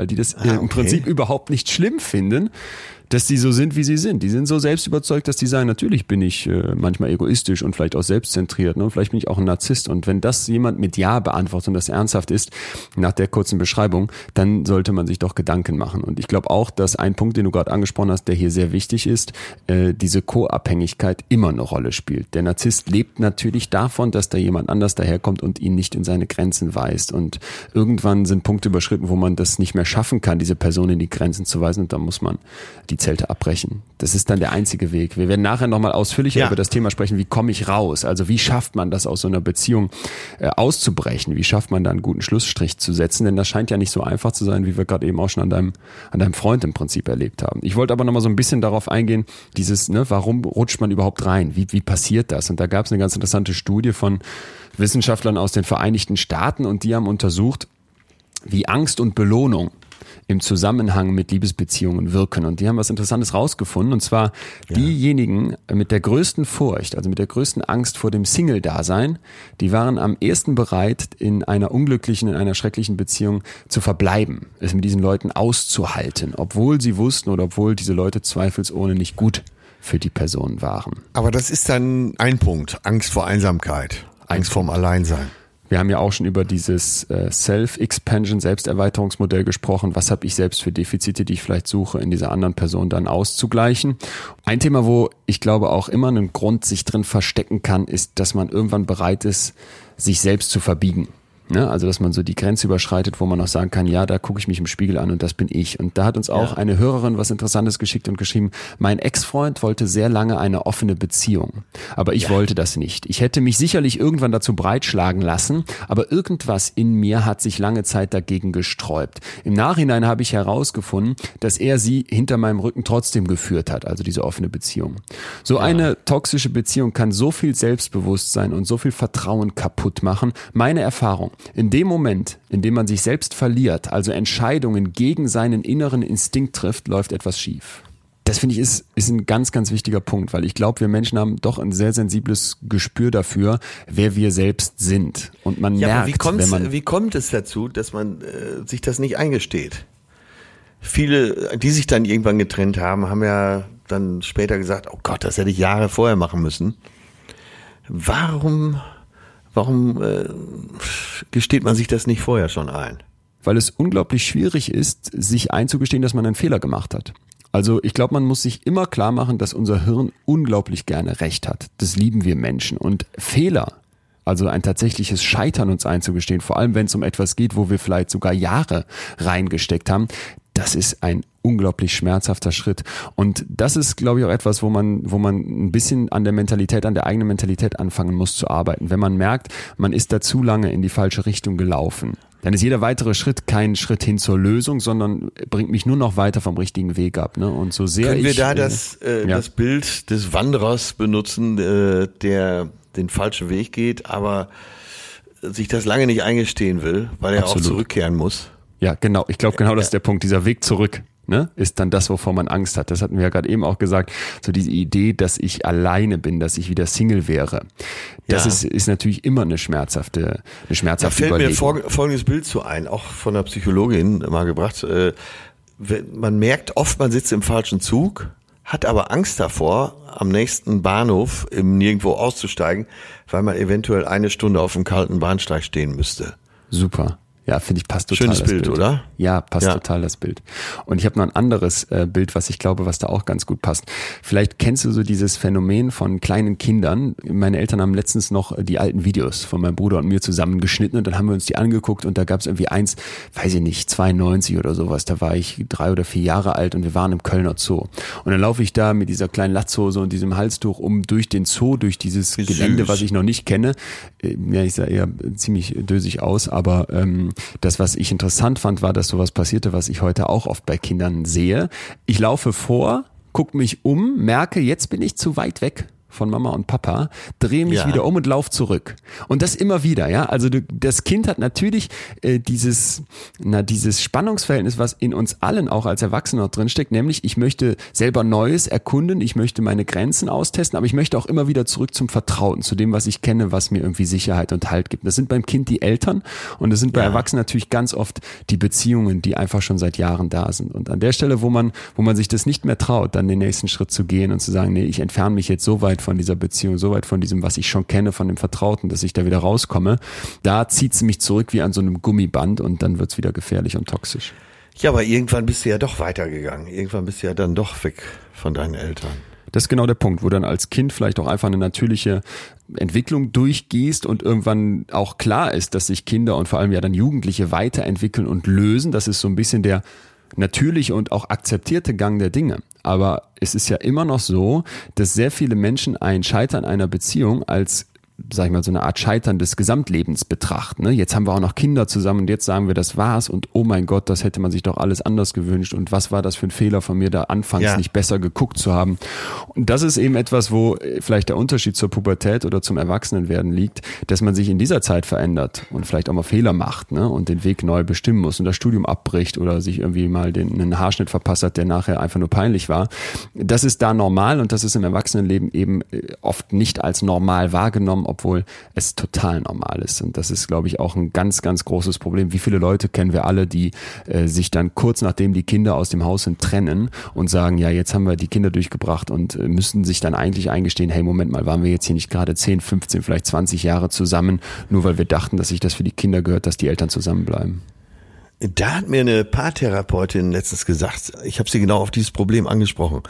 [0.00, 0.56] Weil die das ah, okay.
[0.56, 2.48] im Prinzip überhaupt nicht schlimm finden,
[3.10, 4.22] dass die so sind, wie sie sind.
[4.22, 7.74] Die sind so selbst überzeugt, dass die sagen, natürlich bin ich äh, manchmal egoistisch und
[7.74, 8.84] vielleicht auch selbstzentriert ne?
[8.84, 9.88] und vielleicht bin ich auch ein Narzisst.
[9.88, 12.50] Und wenn das jemand mit Ja beantwortet und das ernsthaft ist,
[12.96, 16.02] nach der kurzen Beschreibung, dann sollte man sich doch Gedanken machen.
[16.02, 18.70] Und ich glaube auch, dass ein Punkt, den du gerade angesprochen hast, der hier sehr
[18.70, 19.32] wichtig ist,
[19.66, 22.32] äh, diese Co-Abhängigkeit immer eine Rolle spielt.
[22.34, 26.28] Der Narzisst lebt natürlich davon, dass da jemand anders daherkommt und ihn nicht in seine
[26.28, 27.12] Grenzen weist.
[27.12, 27.40] Und
[27.74, 31.10] irgendwann sind Punkte überschritten, wo man das nicht mehr schaffen kann, diese Person in die
[31.10, 31.80] Grenzen zu weisen.
[31.80, 32.38] Und dann muss man
[32.88, 33.82] die Zelte abbrechen.
[33.98, 35.16] Das ist dann der einzige Weg.
[35.16, 36.46] Wir werden nachher nochmal ausführlicher ja.
[36.46, 38.04] über das Thema sprechen, wie komme ich raus?
[38.04, 39.90] Also wie schafft man das aus so einer Beziehung
[40.38, 41.34] äh, auszubrechen?
[41.36, 43.24] Wie schafft man da einen guten Schlussstrich zu setzen?
[43.24, 45.42] Denn das scheint ja nicht so einfach zu sein, wie wir gerade eben auch schon
[45.42, 45.72] an deinem,
[46.10, 47.60] an deinem Freund im Prinzip erlebt haben.
[47.62, 49.26] Ich wollte aber nochmal so ein bisschen darauf eingehen,
[49.56, 51.56] dieses, ne, warum rutscht man überhaupt rein?
[51.56, 52.50] Wie, wie passiert das?
[52.50, 54.20] Und da gab es eine ganz interessante Studie von
[54.76, 57.68] Wissenschaftlern aus den Vereinigten Staaten und die haben untersucht,
[58.44, 59.70] wie Angst und Belohnung
[60.30, 62.44] im Zusammenhang mit Liebesbeziehungen wirken.
[62.44, 63.92] Und die haben was Interessantes rausgefunden.
[63.92, 64.32] Und zwar
[64.68, 64.76] ja.
[64.76, 69.18] diejenigen mit der größten Furcht, also mit der größten Angst vor dem Single-Dasein,
[69.60, 74.72] die waren am ehesten bereit, in einer unglücklichen, in einer schrecklichen Beziehung zu verbleiben, es
[74.72, 79.42] mit diesen Leuten auszuhalten, obwohl sie wussten oder obwohl diese Leute zweifelsohne nicht gut
[79.80, 81.00] für die Person waren.
[81.12, 85.30] Aber das ist dann ein Punkt, Angst vor Einsamkeit, Angst vorm Alleinsein.
[85.70, 89.94] Wir haben ja auch schon über dieses äh, Self-Expansion, Selbsterweiterungsmodell gesprochen.
[89.94, 93.06] Was habe ich selbst für Defizite, die ich vielleicht suche, in dieser anderen Person dann
[93.06, 93.96] auszugleichen?
[94.44, 98.34] Ein Thema, wo ich glaube auch immer einen Grund sich drin verstecken kann, ist, dass
[98.34, 99.54] man irgendwann bereit ist,
[99.96, 101.06] sich selbst zu verbiegen.
[101.50, 101.68] Ne?
[101.68, 104.38] Also, dass man so die Grenze überschreitet, wo man auch sagen kann, ja, da gucke
[104.38, 105.80] ich mich im Spiegel an und das bin ich.
[105.80, 106.56] Und da hat uns auch ja.
[106.56, 111.64] eine Hörerin was Interessantes geschickt und geschrieben, mein Ex-Freund wollte sehr lange eine offene Beziehung,
[111.96, 112.30] aber ich ja.
[112.30, 113.06] wollte das nicht.
[113.06, 117.82] Ich hätte mich sicherlich irgendwann dazu breitschlagen lassen, aber irgendwas in mir hat sich lange
[117.82, 119.20] Zeit dagegen gesträubt.
[119.44, 124.04] Im Nachhinein habe ich herausgefunden, dass er sie hinter meinem Rücken trotzdem geführt hat, also
[124.04, 124.96] diese offene Beziehung.
[125.42, 125.62] So ja.
[125.62, 130.32] eine toxische Beziehung kann so viel Selbstbewusstsein und so viel Vertrauen kaputt machen.
[130.52, 131.30] Meine Erfahrung.
[131.54, 136.54] In dem Moment, in dem man sich selbst verliert, also Entscheidungen gegen seinen inneren Instinkt
[136.54, 137.82] trifft, läuft etwas schief.
[138.24, 141.18] Das finde ich ist, ist ein ganz, ganz wichtiger Punkt, weil ich glaube, wir Menschen
[141.18, 145.32] haben doch ein sehr sensibles Gespür dafür, wer wir selbst sind.
[145.42, 148.82] Und man ja, merkt, wie, wenn man wie kommt es dazu, dass man äh, sich
[148.82, 149.84] das nicht eingesteht?
[150.80, 155.36] Viele, die sich dann irgendwann getrennt haben, haben ja dann später gesagt, oh Gott, das
[155.36, 156.76] hätte ich Jahre vorher machen müssen.
[157.88, 158.80] Warum
[159.54, 160.28] Warum äh,
[161.30, 163.02] gesteht man sich das nicht vorher schon ein?
[163.42, 167.14] Weil es unglaublich schwierig ist, sich einzugestehen, dass man einen Fehler gemacht hat.
[167.52, 171.48] Also ich glaube, man muss sich immer klar machen, dass unser Hirn unglaublich gerne Recht
[171.48, 171.66] hat.
[171.78, 172.78] Das lieben wir Menschen.
[172.78, 173.72] Und Fehler,
[174.24, 177.78] also ein tatsächliches Scheitern uns einzugestehen, vor allem wenn es um etwas geht, wo wir
[177.78, 178.86] vielleicht sogar Jahre
[179.18, 180.06] reingesteckt haben,
[180.54, 182.82] das ist ein unglaublich schmerzhafter Schritt.
[183.14, 186.32] Und das ist, glaube ich, auch etwas, wo man, wo man ein bisschen an der
[186.32, 188.90] Mentalität, an der eigenen Mentalität anfangen muss zu arbeiten.
[188.90, 192.62] Wenn man merkt, man ist da zu lange in die falsche Richtung gelaufen, dann ist
[192.62, 196.56] jeder weitere Schritt kein Schritt hin zur Lösung, sondern bringt mich nur noch weiter vom
[196.56, 197.36] richtigen Weg ab.
[197.36, 197.48] Ne?
[197.48, 199.36] Und so sehr Können ich, wir da das, äh, ja.
[199.36, 204.48] das Bild des Wanderers benutzen, äh, der den falschen Weg geht, aber
[205.42, 207.62] sich das lange nicht eingestehen will, weil er Absolut.
[207.62, 208.48] auch zurückkehren muss?
[208.80, 209.26] Ja, genau.
[209.28, 210.22] Ich glaube, genau das ist der Punkt.
[210.22, 212.90] Dieser Weg zurück ne, ist dann das, wovor man Angst hat.
[212.90, 214.12] Das hatten wir ja gerade eben auch gesagt.
[214.44, 217.62] So diese Idee, dass ich alleine bin, dass ich wieder Single wäre.
[218.26, 218.50] Das ja.
[218.50, 221.74] ist, ist natürlich immer eine schmerzhafte, eine schmerzhafte Da fällt Überlegung.
[221.76, 224.82] mir folgendes Bild zu ein, auch von der Psychologin mal gebracht.
[224.82, 225.12] Äh,
[226.12, 228.28] man merkt oft, man sitzt im falschen Zug,
[228.64, 232.86] hat aber Angst davor, am nächsten Bahnhof im Nirgendwo auszusteigen,
[233.28, 236.34] weil man eventuell eine Stunde auf dem kalten Bahnsteig stehen müsste.
[236.70, 237.18] Super.
[237.46, 238.26] Ja, finde ich passt total.
[238.26, 239.02] Schönes Bild, Bild, oder?
[239.16, 239.74] Ja, passt Ja.
[239.74, 240.42] total das Bild.
[240.86, 243.44] Und ich habe noch ein anderes äh, Bild, was ich glaube, was da auch ganz
[243.46, 243.84] gut passt.
[244.22, 247.16] Vielleicht kennst du so dieses Phänomen von kleinen Kindern.
[247.24, 251.06] Meine Eltern haben letztens noch die alten Videos von meinem Bruder und mir zusammengeschnitten und
[251.06, 252.94] dann haben wir uns die angeguckt und da gab es irgendwie eins,
[253.34, 255.04] weiß ich nicht, 92 oder sowas.
[255.06, 257.86] Da war ich drei oder vier Jahre alt und wir waren im Kölner Zoo.
[258.24, 261.46] Und dann laufe ich da mit dieser kleinen Latzhose und diesem Halstuch um durch den
[261.46, 263.72] Zoo, durch dieses Gelände, was ich noch nicht kenne.
[264.22, 267.30] Äh, Ja, ich sah eher ziemlich dösig aus, aber ähm,
[267.60, 270.78] das, was ich interessant fand, war, dass sowas passierte, was ich heute auch oft bei
[270.78, 271.68] Kindern sehe.
[272.06, 276.50] Ich laufe vor, guck mich um, merke, jetzt bin ich zu weit weg von Mama
[276.50, 277.08] und Papa,
[277.38, 277.88] drehe mich Ja.
[277.88, 278.96] wieder um und lauf zurück.
[279.28, 280.26] Und das immer wieder, ja.
[280.26, 281.88] Also du, das Kind hat natürlich
[282.22, 283.02] äh, dieses,
[283.38, 288.24] na, dieses Spannungsverhältnis, was in uns allen auch als Erwachsener drinsteckt, nämlich ich möchte selber
[288.24, 292.08] Neues erkunden, ich möchte meine Grenzen austesten, aber ich möchte auch immer wieder zurück zum
[292.08, 295.06] Vertrauten, zu dem, was ich kenne, was mir irgendwie Sicherheit und Halt gibt.
[295.06, 296.22] Das sind beim Kind die Eltern
[296.58, 297.06] und das sind bei Ja.
[297.06, 300.72] Erwachsenen natürlich ganz oft die Beziehungen, die einfach schon seit Jahren da sind.
[300.74, 303.38] Und an der Stelle, wo man, wo man sich das nicht mehr traut, dann den
[303.38, 306.18] nächsten Schritt zu gehen und zu sagen, nee, ich entferne mich jetzt so weit von
[306.18, 309.12] dieser Beziehung, so weit von diesem, was ich schon kenne, von dem Vertrauten, dass ich
[309.12, 309.98] da wieder rauskomme,
[310.42, 313.76] da zieht sie mich zurück wie an so einem Gummiband und dann wird's wieder gefährlich
[313.76, 314.32] und toxisch.
[314.76, 316.66] Ja, aber irgendwann bist du ja doch weitergegangen.
[316.66, 319.10] Irgendwann bist du ja dann doch weg von deinen Eltern.
[319.52, 322.20] Das ist genau der Punkt, wo dann als Kind vielleicht auch einfach eine natürliche
[322.76, 326.94] Entwicklung durchgehst und irgendwann auch klar ist, dass sich Kinder und vor allem ja dann
[326.94, 328.92] Jugendliche weiterentwickeln und lösen.
[328.92, 329.82] Das ist so ein bisschen der
[330.36, 332.58] natürliche und auch akzeptierte Gang der Dinge.
[332.82, 334.64] Aber es ist ja immer noch so,
[334.94, 337.89] dass sehr viele Menschen ein Scheitern einer Beziehung als
[338.32, 340.82] sag ich mal, so eine Art Scheitern des Gesamtlebens betrachten.
[340.84, 340.90] Ne?
[340.90, 343.64] Jetzt haben wir auch noch Kinder zusammen und jetzt sagen wir, das war's und oh
[343.64, 346.46] mein Gott, das hätte man sich doch alles anders gewünscht und was war das für
[346.46, 347.76] ein Fehler von mir, da anfangs Ja.
[347.76, 348.98] nicht besser geguckt zu haben.
[349.48, 353.52] Und das ist eben etwas, wo äh, vielleicht der Unterschied zur Pubertät oder zum Erwachsenenwerden
[353.52, 357.08] liegt, dass man sich in dieser Zeit verändert und vielleicht auch mal Fehler macht ne?
[357.08, 360.52] und den Weg neu bestimmen muss und das Studium abbricht oder sich irgendwie mal den,
[360.52, 362.88] einen Haarschnitt verpasst hat, der nachher einfach nur peinlich war.
[363.34, 367.52] Das ist da normal und das ist im Erwachsenenleben eben äh, oft nicht als normal
[367.52, 368.44] wahrgenommen, obwohl
[368.74, 370.02] es total normal ist.
[370.02, 372.32] Und das ist, glaube ich, auch ein ganz, ganz großes Problem.
[372.32, 373.70] Wie viele Leute kennen wir alle, die
[374.06, 377.70] äh, sich dann kurz nachdem die Kinder aus dem Haus sind trennen und sagen, ja,
[377.70, 381.30] jetzt haben wir die Kinder durchgebracht und äh, müssen sich dann eigentlich eingestehen, hey, Moment
[381.30, 384.98] mal, waren wir jetzt hier nicht gerade 10, 15, vielleicht 20 Jahre zusammen, nur weil
[384.98, 387.62] wir dachten, dass sich das für die Kinder gehört, dass die Eltern zusammenbleiben.
[388.40, 393.02] Da hat mir eine Paartherapeutin letztens gesagt, ich habe sie genau auf dieses Problem angesprochen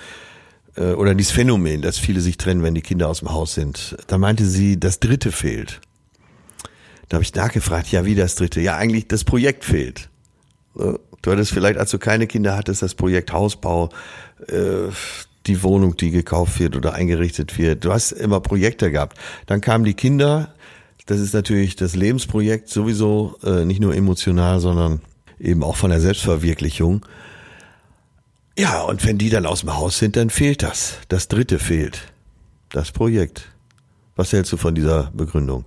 [0.77, 3.97] äh, oder dieses Phänomen, dass viele sich trennen, wenn die Kinder aus dem Haus sind.
[4.07, 5.81] Da meinte sie, das Dritte fehlt.
[7.09, 8.61] Da habe ich nachgefragt, ja, wie das Dritte?
[8.61, 10.09] Ja, eigentlich das Projekt fehlt.
[10.75, 13.91] Du hattest vielleicht, als du keine Kinder hattest, das Projekt Hausbau,
[14.47, 14.89] äh,
[15.47, 17.85] die Wohnung, die gekauft wird oder eingerichtet wird.
[17.85, 19.19] Du hast immer Projekte gehabt.
[19.47, 20.55] Dann kamen die Kinder.
[21.07, 25.01] Das ist natürlich das Lebensprojekt sowieso äh, nicht nur emotional, sondern
[25.39, 27.05] eben auch von der Selbstverwirklichung.
[28.61, 30.99] Ja, und wenn die dann aus dem Haus sind, dann fehlt das.
[31.09, 32.13] Das Dritte fehlt.
[32.69, 33.49] Das Projekt.
[34.17, 35.65] Was hältst du von dieser Begründung?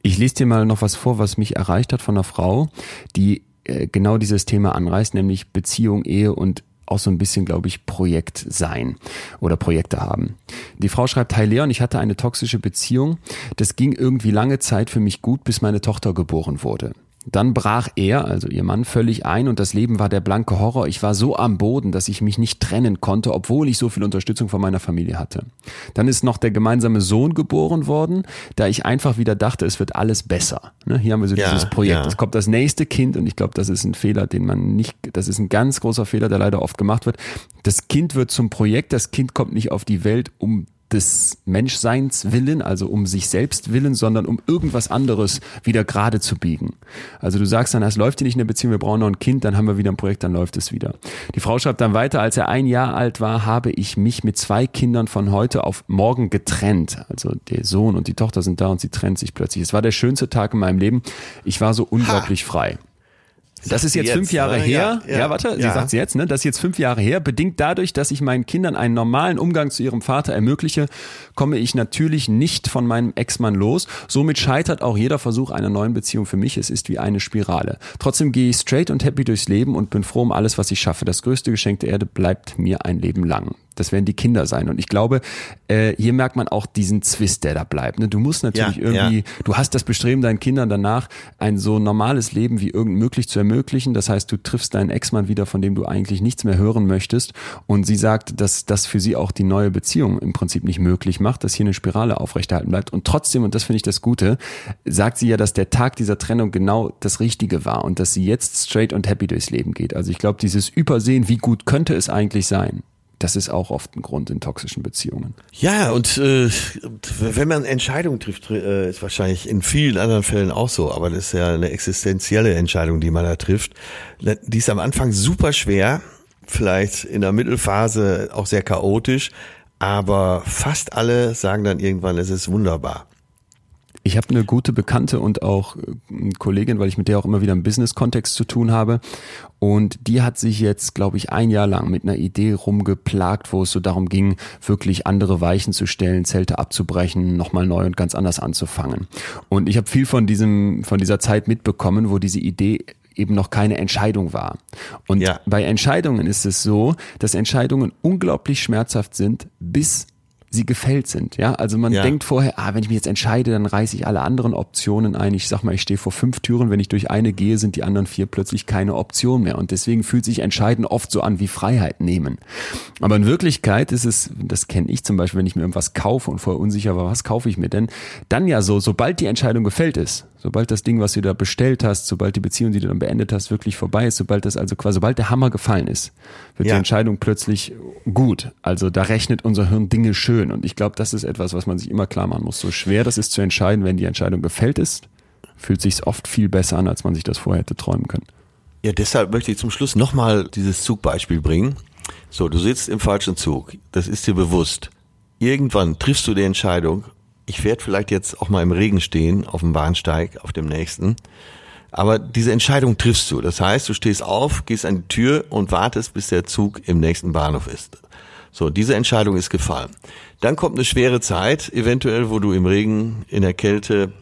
[0.00, 2.70] Ich lese dir mal noch was vor, was mich erreicht hat von einer Frau,
[3.16, 7.68] die äh, genau dieses Thema anreißt, nämlich Beziehung, Ehe und auch so ein bisschen, glaube
[7.68, 8.96] ich, Projekt sein
[9.40, 10.36] oder Projekte haben.
[10.78, 13.18] Die Frau schreibt, Hi Leon, ich hatte eine toxische Beziehung.
[13.56, 16.92] Das ging irgendwie lange Zeit für mich gut, bis meine Tochter geboren wurde.
[17.26, 20.86] Dann brach er, also ihr Mann, völlig ein und das Leben war der blanke Horror.
[20.86, 24.04] Ich war so am Boden, dass ich mich nicht trennen konnte, obwohl ich so viel
[24.04, 25.44] Unterstützung von meiner Familie hatte.
[25.94, 28.22] Dann ist noch der gemeinsame Sohn geboren worden,
[28.54, 30.72] da ich einfach wieder dachte, es wird alles besser.
[30.84, 32.00] Ne, hier haben wir so Ja, dieses Projekt.
[32.02, 32.06] ja.
[32.06, 34.96] Es kommt das nächste Kind und ich glaube, das ist ein Fehler, den man nicht,
[35.12, 37.16] das ist ein ganz großer Fehler, der leider oft gemacht wird.
[37.64, 42.30] Das Kind wird zum Projekt, das Kind kommt nicht auf die Welt, um des Menschseins
[42.32, 46.74] willen, also um sich selbst willen, sondern um irgendwas anderes wieder gerade zu biegen.
[47.20, 49.18] Also du sagst dann, es läuft hier nicht in der Beziehung, wir brauchen noch ein
[49.18, 50.94] Kind, dann haben wir wieder ein Projekt, dann läuft es wieder.
[51.34, 54.36] Die Frau schreibt dann weiter, als er ein Jahr alt war, habe ich mich mit
[54.36, 57.04] zwei Kindern von heute auf morgen getrennt.
[57.08, 59.62] Also der Sohn und die Tochter sind da und sie trennt sich plötzlich.
[59.62, 61.02] Es war der schönste Tag in meinem Leben.
[61.44, 62.78] Ich war so unglaublich frei.
[63.68, 64.62] Das ist jetzt, sie fünf Jahre ne?
[64.64, 65.00] her.
[65.06, 65.30] Ja, Ja, ja.
[65.30, 65.72] warte, sie Ja.
[65.74, 66.26] sagt jetzt, ne?
[66.26, 67.20] Das ist jetzt fünf Jahre her.
[67.20, 70.86] Bedingt dadurch, dass ich meinen Kindern einen normalen Umgang zu ihrem Vater ermögliche,
[71.34, 73.86] komme ich natürlich nicht von meinem Ex-Mann los.
[74.08, 76.56] Somit scheitert auch jeder Versuch einer neuen Beziehung für mich.
[76.56, 77.78] Es ist wie eine Spirale.
[77.98, 80.80] Trotzdem gehe ich straight und happy durchs Leben und bin froh um alles, was ich
[80.80, 81.04] schaffe.
[81.04, 83.54] Das größte Geschenk der Erde bleibt mir ein Leben lang.
[83.78, 84.68] Das werden die Kinder sein.
[84.68, 85.20] Und ich glaube,
[85.68, 87.98] äh, hier merkt man auch diesen Zwist, der da bleibt.
[87.98, 88.08] Ne?
[88.08, 89.24] Du musst natürlich Ja, irgendwie, ja.
[89.44, 91.08] du hast das Bestreben deinen Kindern danach,
[91.38, 93.94] ein so normales Leben wie irgend möglich zu ermöglichen.
[93.94, 97.32] Das heißt, du triffst deinen Ex-Mann wieder, von dem du eigentlich nichts mehr hören möchtest.
[97.66, 101.20] Und sie sagt, dass das für sie auch die neue Beziehung im Prinzip nicht möglich
[101.20, 102.92] macht, dass hier eine Spirale aufrechterhalten bleibt.
[102.92, 104.38] Und trotzdem, und das finde ich das Gute,
[104.84, 108.24] sagt sie ja, dass der Tag dieser Trennung genau das Richtige war und dass sie
[108.24, 109.94] jetzt straight und happy durchs Leben geht.
[109.94, 112.82] Also ich glaube, dieses Übersehen, wie gut könnte es eigentlich sein,
[113.18, 115.34] das ist auch oft ein Grund in toxischen Beziehungen.
[115.52, 116.50] Ja, und äh,
[117.18, 121.26] wenn man Entscheidungen trifft, äh, ist wahrscheinlich in vielen anderen Fällen auch so, aber das
[121.26, 123.72] ist ja eine existenzielle Entscheidung, die man da trifft.
[124.20, 126.02] Die ist am Anfang super schwer,
[126.46, 129.30] vielleicht in der Mittelphase auch sehr chaotisch,
[129.78, 133.06] aber fast alle sagen dann irgendwann, es ist wunderbar.
[134.06, 135.80] Ich habe eine gute Bekannte und auch äh,
[136.10, 139.00] eine Kollegin, weil ich mit der auch immer wieder im Business-Kontext zu tun habe.
[139.58, 143.64] Und die hat sich jetzt, glaube ich, ein Jahr lang mit einer Idee rumgeplagt, wo
[143.64, 148.14] es so darum ging, wirklich andere Weichen zu stellen, Zelte abzubrechen, nochmal neu und ganz
[148.14, 149.08] anders anzufangen.
[149.48, 152.84] Und ich habe viel von diesem, von dieser Zeit mitbekommen, wo diese Idee
[153.16, 154.58] eben noch keine Entscheidung war.
[155.08, 155.40] Und Ja.
[155.46, 160.06] bei Entscheidungen ist es so, dass Entscheidungen unglaublich schmerzhaft sind, bis
[160.56, 161.36] sie gefällt sind.
[161.36, 162.02] Ja, also man Ja.
[162.02, 165.32] denkt vorher, ah, wenn ich mich jetzt entscheide, dann reiße ich alle anderen Optionen ein.
[165.34, 167.84] Ich sag mal, ich stehe vor fünf Türen, wenn ich durch eine gehe, sind die
[167.84, 169.56] anderen vier plötzlich keine Option mehr.
[169.58, 172.38] Und deswegen fühlt sich Entscheiden oft so an wie Freiheit nehmen.
[173.00, 176.30] Aber in Wirklichkeit ist es, das kenne ich zum Beispiel, wenn ich mir irgendwas kaufe
[176.30, 177.88] und vorher unsicher war, was kaufe ich mir denn,
[178.28, 181.82] dann ja so, sobald die Entscheidung gefällt ist, sobald das Ding, was du da bestellt
[181.82, 184.76] hast, sobald die Beziehung, die du dann beendet hast, wirklich vorbei ist, sobald das also
[184.76, 186.12] quasi, sobald der Hammer gefallen ist,
[186.56, 186.74] wird Ja.
[186.74, 187.72] die Entscheidung plötzlich
[188.14, 188.52] gut.
[188.62, 190.52] Also da rechnet unser Hirn Dinge schön.
[190.52, 192.60] Und ich glaube, das ist etwas, was man sich immer klar machen muss.
[192.60, 195.08] So schwer das ist zu entscheiden, wenn die Entscheidung gefällt ist,
[195.56, 198.26] fühlt sich oft viel besser an, als man sich das vorher hätte träumen können.
[198.84, 201.74] Ja, deshalb möchte ich zum Schluss nochmal dieses Zugbeispiel bringen.
[202.30, 203.72] So, du sitzt im falschen Zug.
[203.90, 204.90] Das ist dir bewusst.
[205.40, 207.02] Irgendwann triffst du die Entscheidung,
[207.46, 211.16] ich werde vielleicht jetzt auch mal im Regen stehen, auf dem Bahnsteig, auf dem nächsten.
[211.90, 213.40] Aber diese Entscheidung triffst du.
[213.40, 217.00] Das heißt, du stehst auf, gehst an die Tür und wartest, bis der Zug im
[217.00, 217.98] nächsten Bahnhof ist.
[218.50, 219.90] So, diese Entscheidung ist gefallen.
[220.40, 224.12] Dann kommt eine schwere Zeit, eventuell, wo du im Regen, in der Kälte,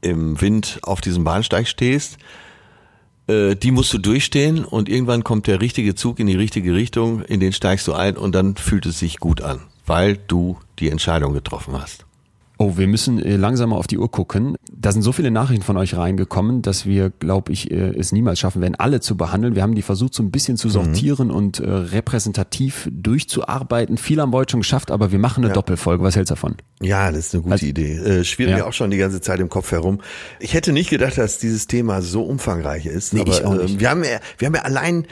[0.00, 2.18] im Wind auf diesem Bahnsteig stehst
[3.28, 7.22] äh, die musst du durchstehen und irgendwann kommt der richtige Zug in die richtige Richtung,
[7.22, 10.90] in den steigst du ein und dann fühlt es sich gut an, weil du die
[10.90, 12.06] Entscheidung getroffen hast.
[12.58, 14.56] Oh, wir müssen äh, langsam mal auf die Uhr gucken.
[14.72, 18.38] Da sind so viele Nachrichten von euch reingekommen, dass wir, glaube ich, äh, es niemals
[18.38, 19.54] schaffen werden, alle zu behandeln.
[19.54, 23.98] Wir haben die versucht, so ein bisschen zu sortieren und äh, repräsentativ durchzuarbeiten.
[23.98, 26.02] Viele haben wir heute schon geschafft, aber wir machen eine Doppelfolge.
[26.02, 26.56] Was hältst du davon?
[26.80, 27.92] Ja, das ist eine gute Also- Idee.
[27.96, 28.56] Äh, schwirrt Ja.
[28.56, 29.98] mir auch schon die ganze Zeit im Kopf herum.
[30.40, 33.12] Ich hätte nicht gedacht, dass dieses Thema so umfangreich ist.
[33.12, 33.80] Nee, aber ich auch äh, nicht.
[33.80, 35.06] wir haben ja, wir haben ja allein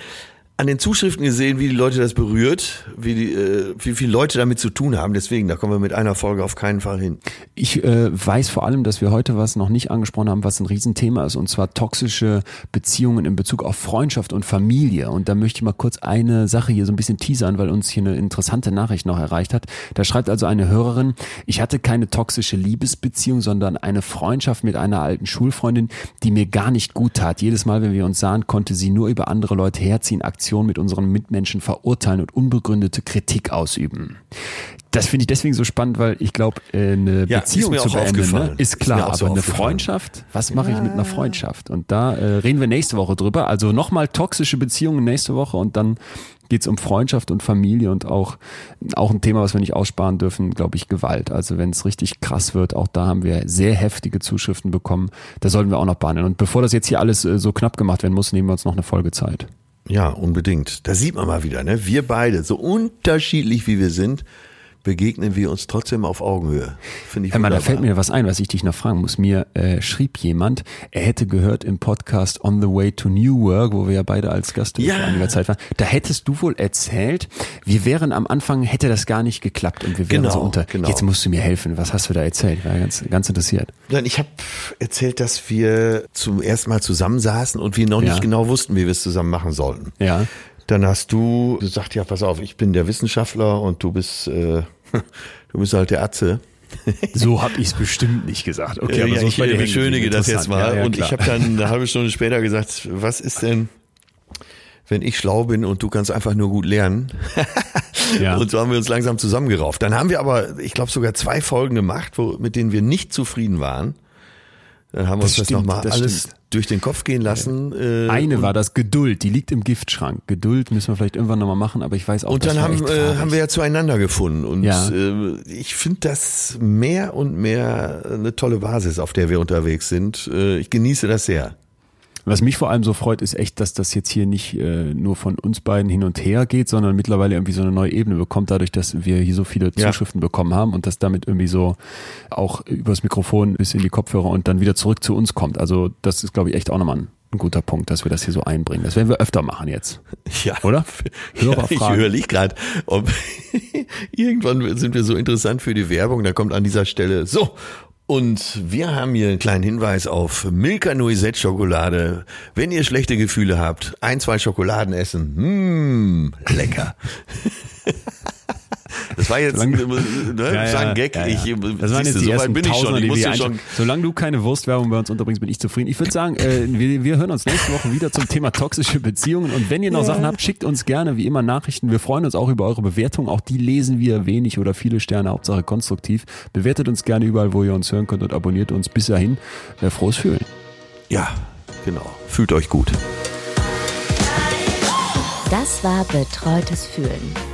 [0.57, 4.39] an den Zuschriften gesehen, wie die Leute das berührt, wie, die, äh, wie viele Leute
[4.39, 5.13] damit zu tun haben.
[5.13, 7.19] Deswegen, da kommen wir mit einer Folge auf keinen Fall hin.
[7.57, 10.67] Ich äh, weiß vor allem, dass wir heute was noch nicht angesprochen haben, was ein
[10.67, 15.11] Riesenthema ist, und zwar toxische Beziehungen in Bezug auf Freundschaft und Familie.
[15.11, 17.89] Und da möchte ich mal kurz eine Sache hier so ein bisschen teasern, weil uns
[17.89, 19.67] hier eine interessante Nachricht noch erreicht hat.
[19.95, 21.15] Da schreibt also eine Hörerin,
[21.47, 25.89] ich hatte keine toxische Liebesbeziehung, sondern eine Freundschaft mit einer alten Schulfreundin,
[26.23, 27.43] die mir gar nicht gut tat.
[27.43, 30.79] Jedes Mal, wenn wir uns sahen, konnte sie nur über andere Leute herziehen, Aktionen mit
[30.79, 34.17] unseren Mitmenschen verurteilen und unbegründete Kritik ausüben.
[34.91, 37.91] Das finde ich deswegen so spannend, weil ich glaube, äh, eine Ja, Beziehung ist zu
[37.91, 38.55] beenden, ne?
[38.59, 39.43] ist Ist klar, mir auch so aber eine.
[39.43, 41.71] Freundschaft, was mache ich mit einer Freundschaft?
[41.71, 43.49] Und da äh, reden wir nächste Woche drüber.
[43.49, 45.97] Also nochmal toxische Beziehungen nächste Woche und dann
[46.51, 48.37] geht's um Freundschaft und Familie und auch,
[48.95, 51.33] auch ein Thema, was wir nicht aussparen dürfen, glaube ich, Gewalt.
[51.33, 55.09] Also wenn es richtig krass wird, auch da haben wir sehr heftige Zuschriften bekommen.
[55.41, 56.27] Da sollten wir auch noch behandeln.
[56.27, 58.67] Und bevor das jetzt hier alles äh, so knapp gemacht werden muss, nehmen wir uns
[58.67, 59.47] noch eine Folge Zeit.
[59.89, 60.87] Ja, unbedingt.
[60.89, 61.87] Da sieht man mal wieder, ne?
[61.87, 64.25] Wir beide, so unterschiedlich wie wir sind,
[64.85, 66.77] begegnen wir uns trotzdem auf Augenhöhe.
[67.09, 67.61] Finde ich Hör mal, da wunderbar.
[67.67, 69.19] fällt mir was ein, was ich dich noch fragen muss.
[69.19, 70.63] Mir äh, schrieb jemand,
[70.93, 74.31] er hätte gehört im Podcast On the Way to New Work, wo wir ja beide
[74.31, 74.95] als Gast Ja.
[74.95, 75.57] vor einiger Zeit waren.
[75.79, 77.29] Da hättest du wohl erzählt,
[77.65, 80.65] wir wären am Anfang, hätte das gar nicht geklappt und wir wären Genau, so unter.
[80.65, 80.89] genau.
[80.89, 81.77] Jetzt musst du mir helfen.
[81.77, 82.59] Was hast du da erzählt?
[82.61, 83.73] Ich war ganz, ganz interessiert.
[83.89, 84.29] Nein, ich habe
[84.79, 88.11] erzählt, dass wir zum ersten Mal zusammensaßen und wir noch Ja.
[88.11, 89.93] nicht genau wussten, wie wir es zusammen machen sollten.
[89.99, 90.27] Ja.
[90.67, 94.63] Dann hast du gesagt, ja, pass auf, ich bin der Wissenschaftler und du bist, äh,
[95.53, 96.41] du bist halt der Atze.
[97.15, 98.83] So habe ich es bestimmt nicht gesagt.
[98.83, 100.59] Okay, ja, aber so ich beschönige das jetzt mal.
[100.59, 103.69] Ja, ja, und ich habe dann eine halbe Stunde später gesagt, was ist denn,
[104.89, 107.13] wenn ich schlau bin und du kannst einfach nur gut lernen?
[108.21, 108.37] Ja.
[108.37, 109.83] Und so haben wir uns langsam zusammengerauft.
[109.83, 113.13] Dann haben wir aber, ich glaube, sogar zwei Folgen gemacht, wo, mit denen wir nicht
[113.13, 113.95] zufrieden waren.
[114.95, 116.35] Dann haben wir Das uns das stimmt, nochmal alles stimmt.
[116.51, 117.73] durch den Kopf gehen lassen.
[117.73, 120.21] äh, Eine war das Geduld, die liegt im Giftschrank.
[120.29, 123.17] Geduld müssen wir vielleicht irgendwann nochmal machen, aber ich weiß auch, Und dann haben, äh,
[123.17, 124.45] haben wir ja zueinander gefunden.
[124.45, 124.89] Und Ja.
[124.91, 130.31] äh, ich finde das mehr und mehr eine tolle Basis, auf der wir unterwegs sind.
[130.33, 131.57] Äh, ich genieße das sehr.
[132.27, 135.15] Was mich vor allem so freut, ist echt, dass das jetzt hier nicht äh, nur
[135.17, 138.51] von uns beiden hin und her geht, sondern mittlerweile irgendwie so eine neue Ebene bekommt,
[138.51, 139.91] dadurch, dass wir hier so viele Ja.
[139.91, 141.77] Zuschriften bekommen haben und das damit irgendwie so
[142.31, 145.59] auch übers Mikrofon bis in die Kopfhörer und dann wieder zurück zu uns kommt.
[145.59, 148.25] Also das ist, glaube ich, echt auch nochmal ein, ein guter Punkt, dass wir das
[148.25, 148.85] hier so einbringen.
[148.85, 150.01] Das werden wir öfter machen jetzt.
[150.45, 150.55] Ja.
[150.63, 150.85] Oder?
[151.41, 152.55] Ja, ich überlege gerade,
[152.87, 153.11] ob
[154.13, 157.51] irgendwann sind wir so interessant für die Werbung, da kommt an dieser Stelle so.
[158.07, 162.27] Und wir haben hier einen kleinen Hinweis auf Milka Noisette Schokolade.
[162.55, 165.33] Wenn ihr schlechte Gefühle habt, ein, zwei Schokoladen essen.
[165.37, 166.95] Mmh, lecker.
[169.17, 171.15] Das war jetzt Solange- ne, das war ein Gag.
[171.17, 171.35] ja, ja.
[171.45, 172.81] Ich, das waren siehst jetzt du, die so weit ersten bin ich schon.
[172.81, 173.59] Tausender, Ich die muss wir hier schon.
[173.77, 175.89] Solange du keine Wurstwerbung bei uns unterbringst, bin ich zufrieden.
[175.89, 179.51] Ich würde sagen, äh, wir, wir hören uns nächste Woche wieder zum Thema toxische Beziehungen.
[179.53, 181.91] Und wenn ihr noch Sachen habt, schickt uns gerne wie immer Nachrichten.
[181.91, 183.29] Wir freuen uns auch über eure Bewertungen.
[183.29, 186.25] Auch die lesen wir wenig oder viele Sterne, Hauptsache konstruktiv.
[186.53, 188.89] Bewertet uns gerne überall, wo ihr uns hören könnt und abonniert uns.
[188.89, 189.39] Bis dahin,
[189.81, 190.41] äh, frohes Fühlen.
[191.09, 191.29] Ja,
[191.85, 192.05] genau.
[192.29, 192.91] Fühlt euch gut.
[195.51, 197.54] Das war Betreutes Fühlen.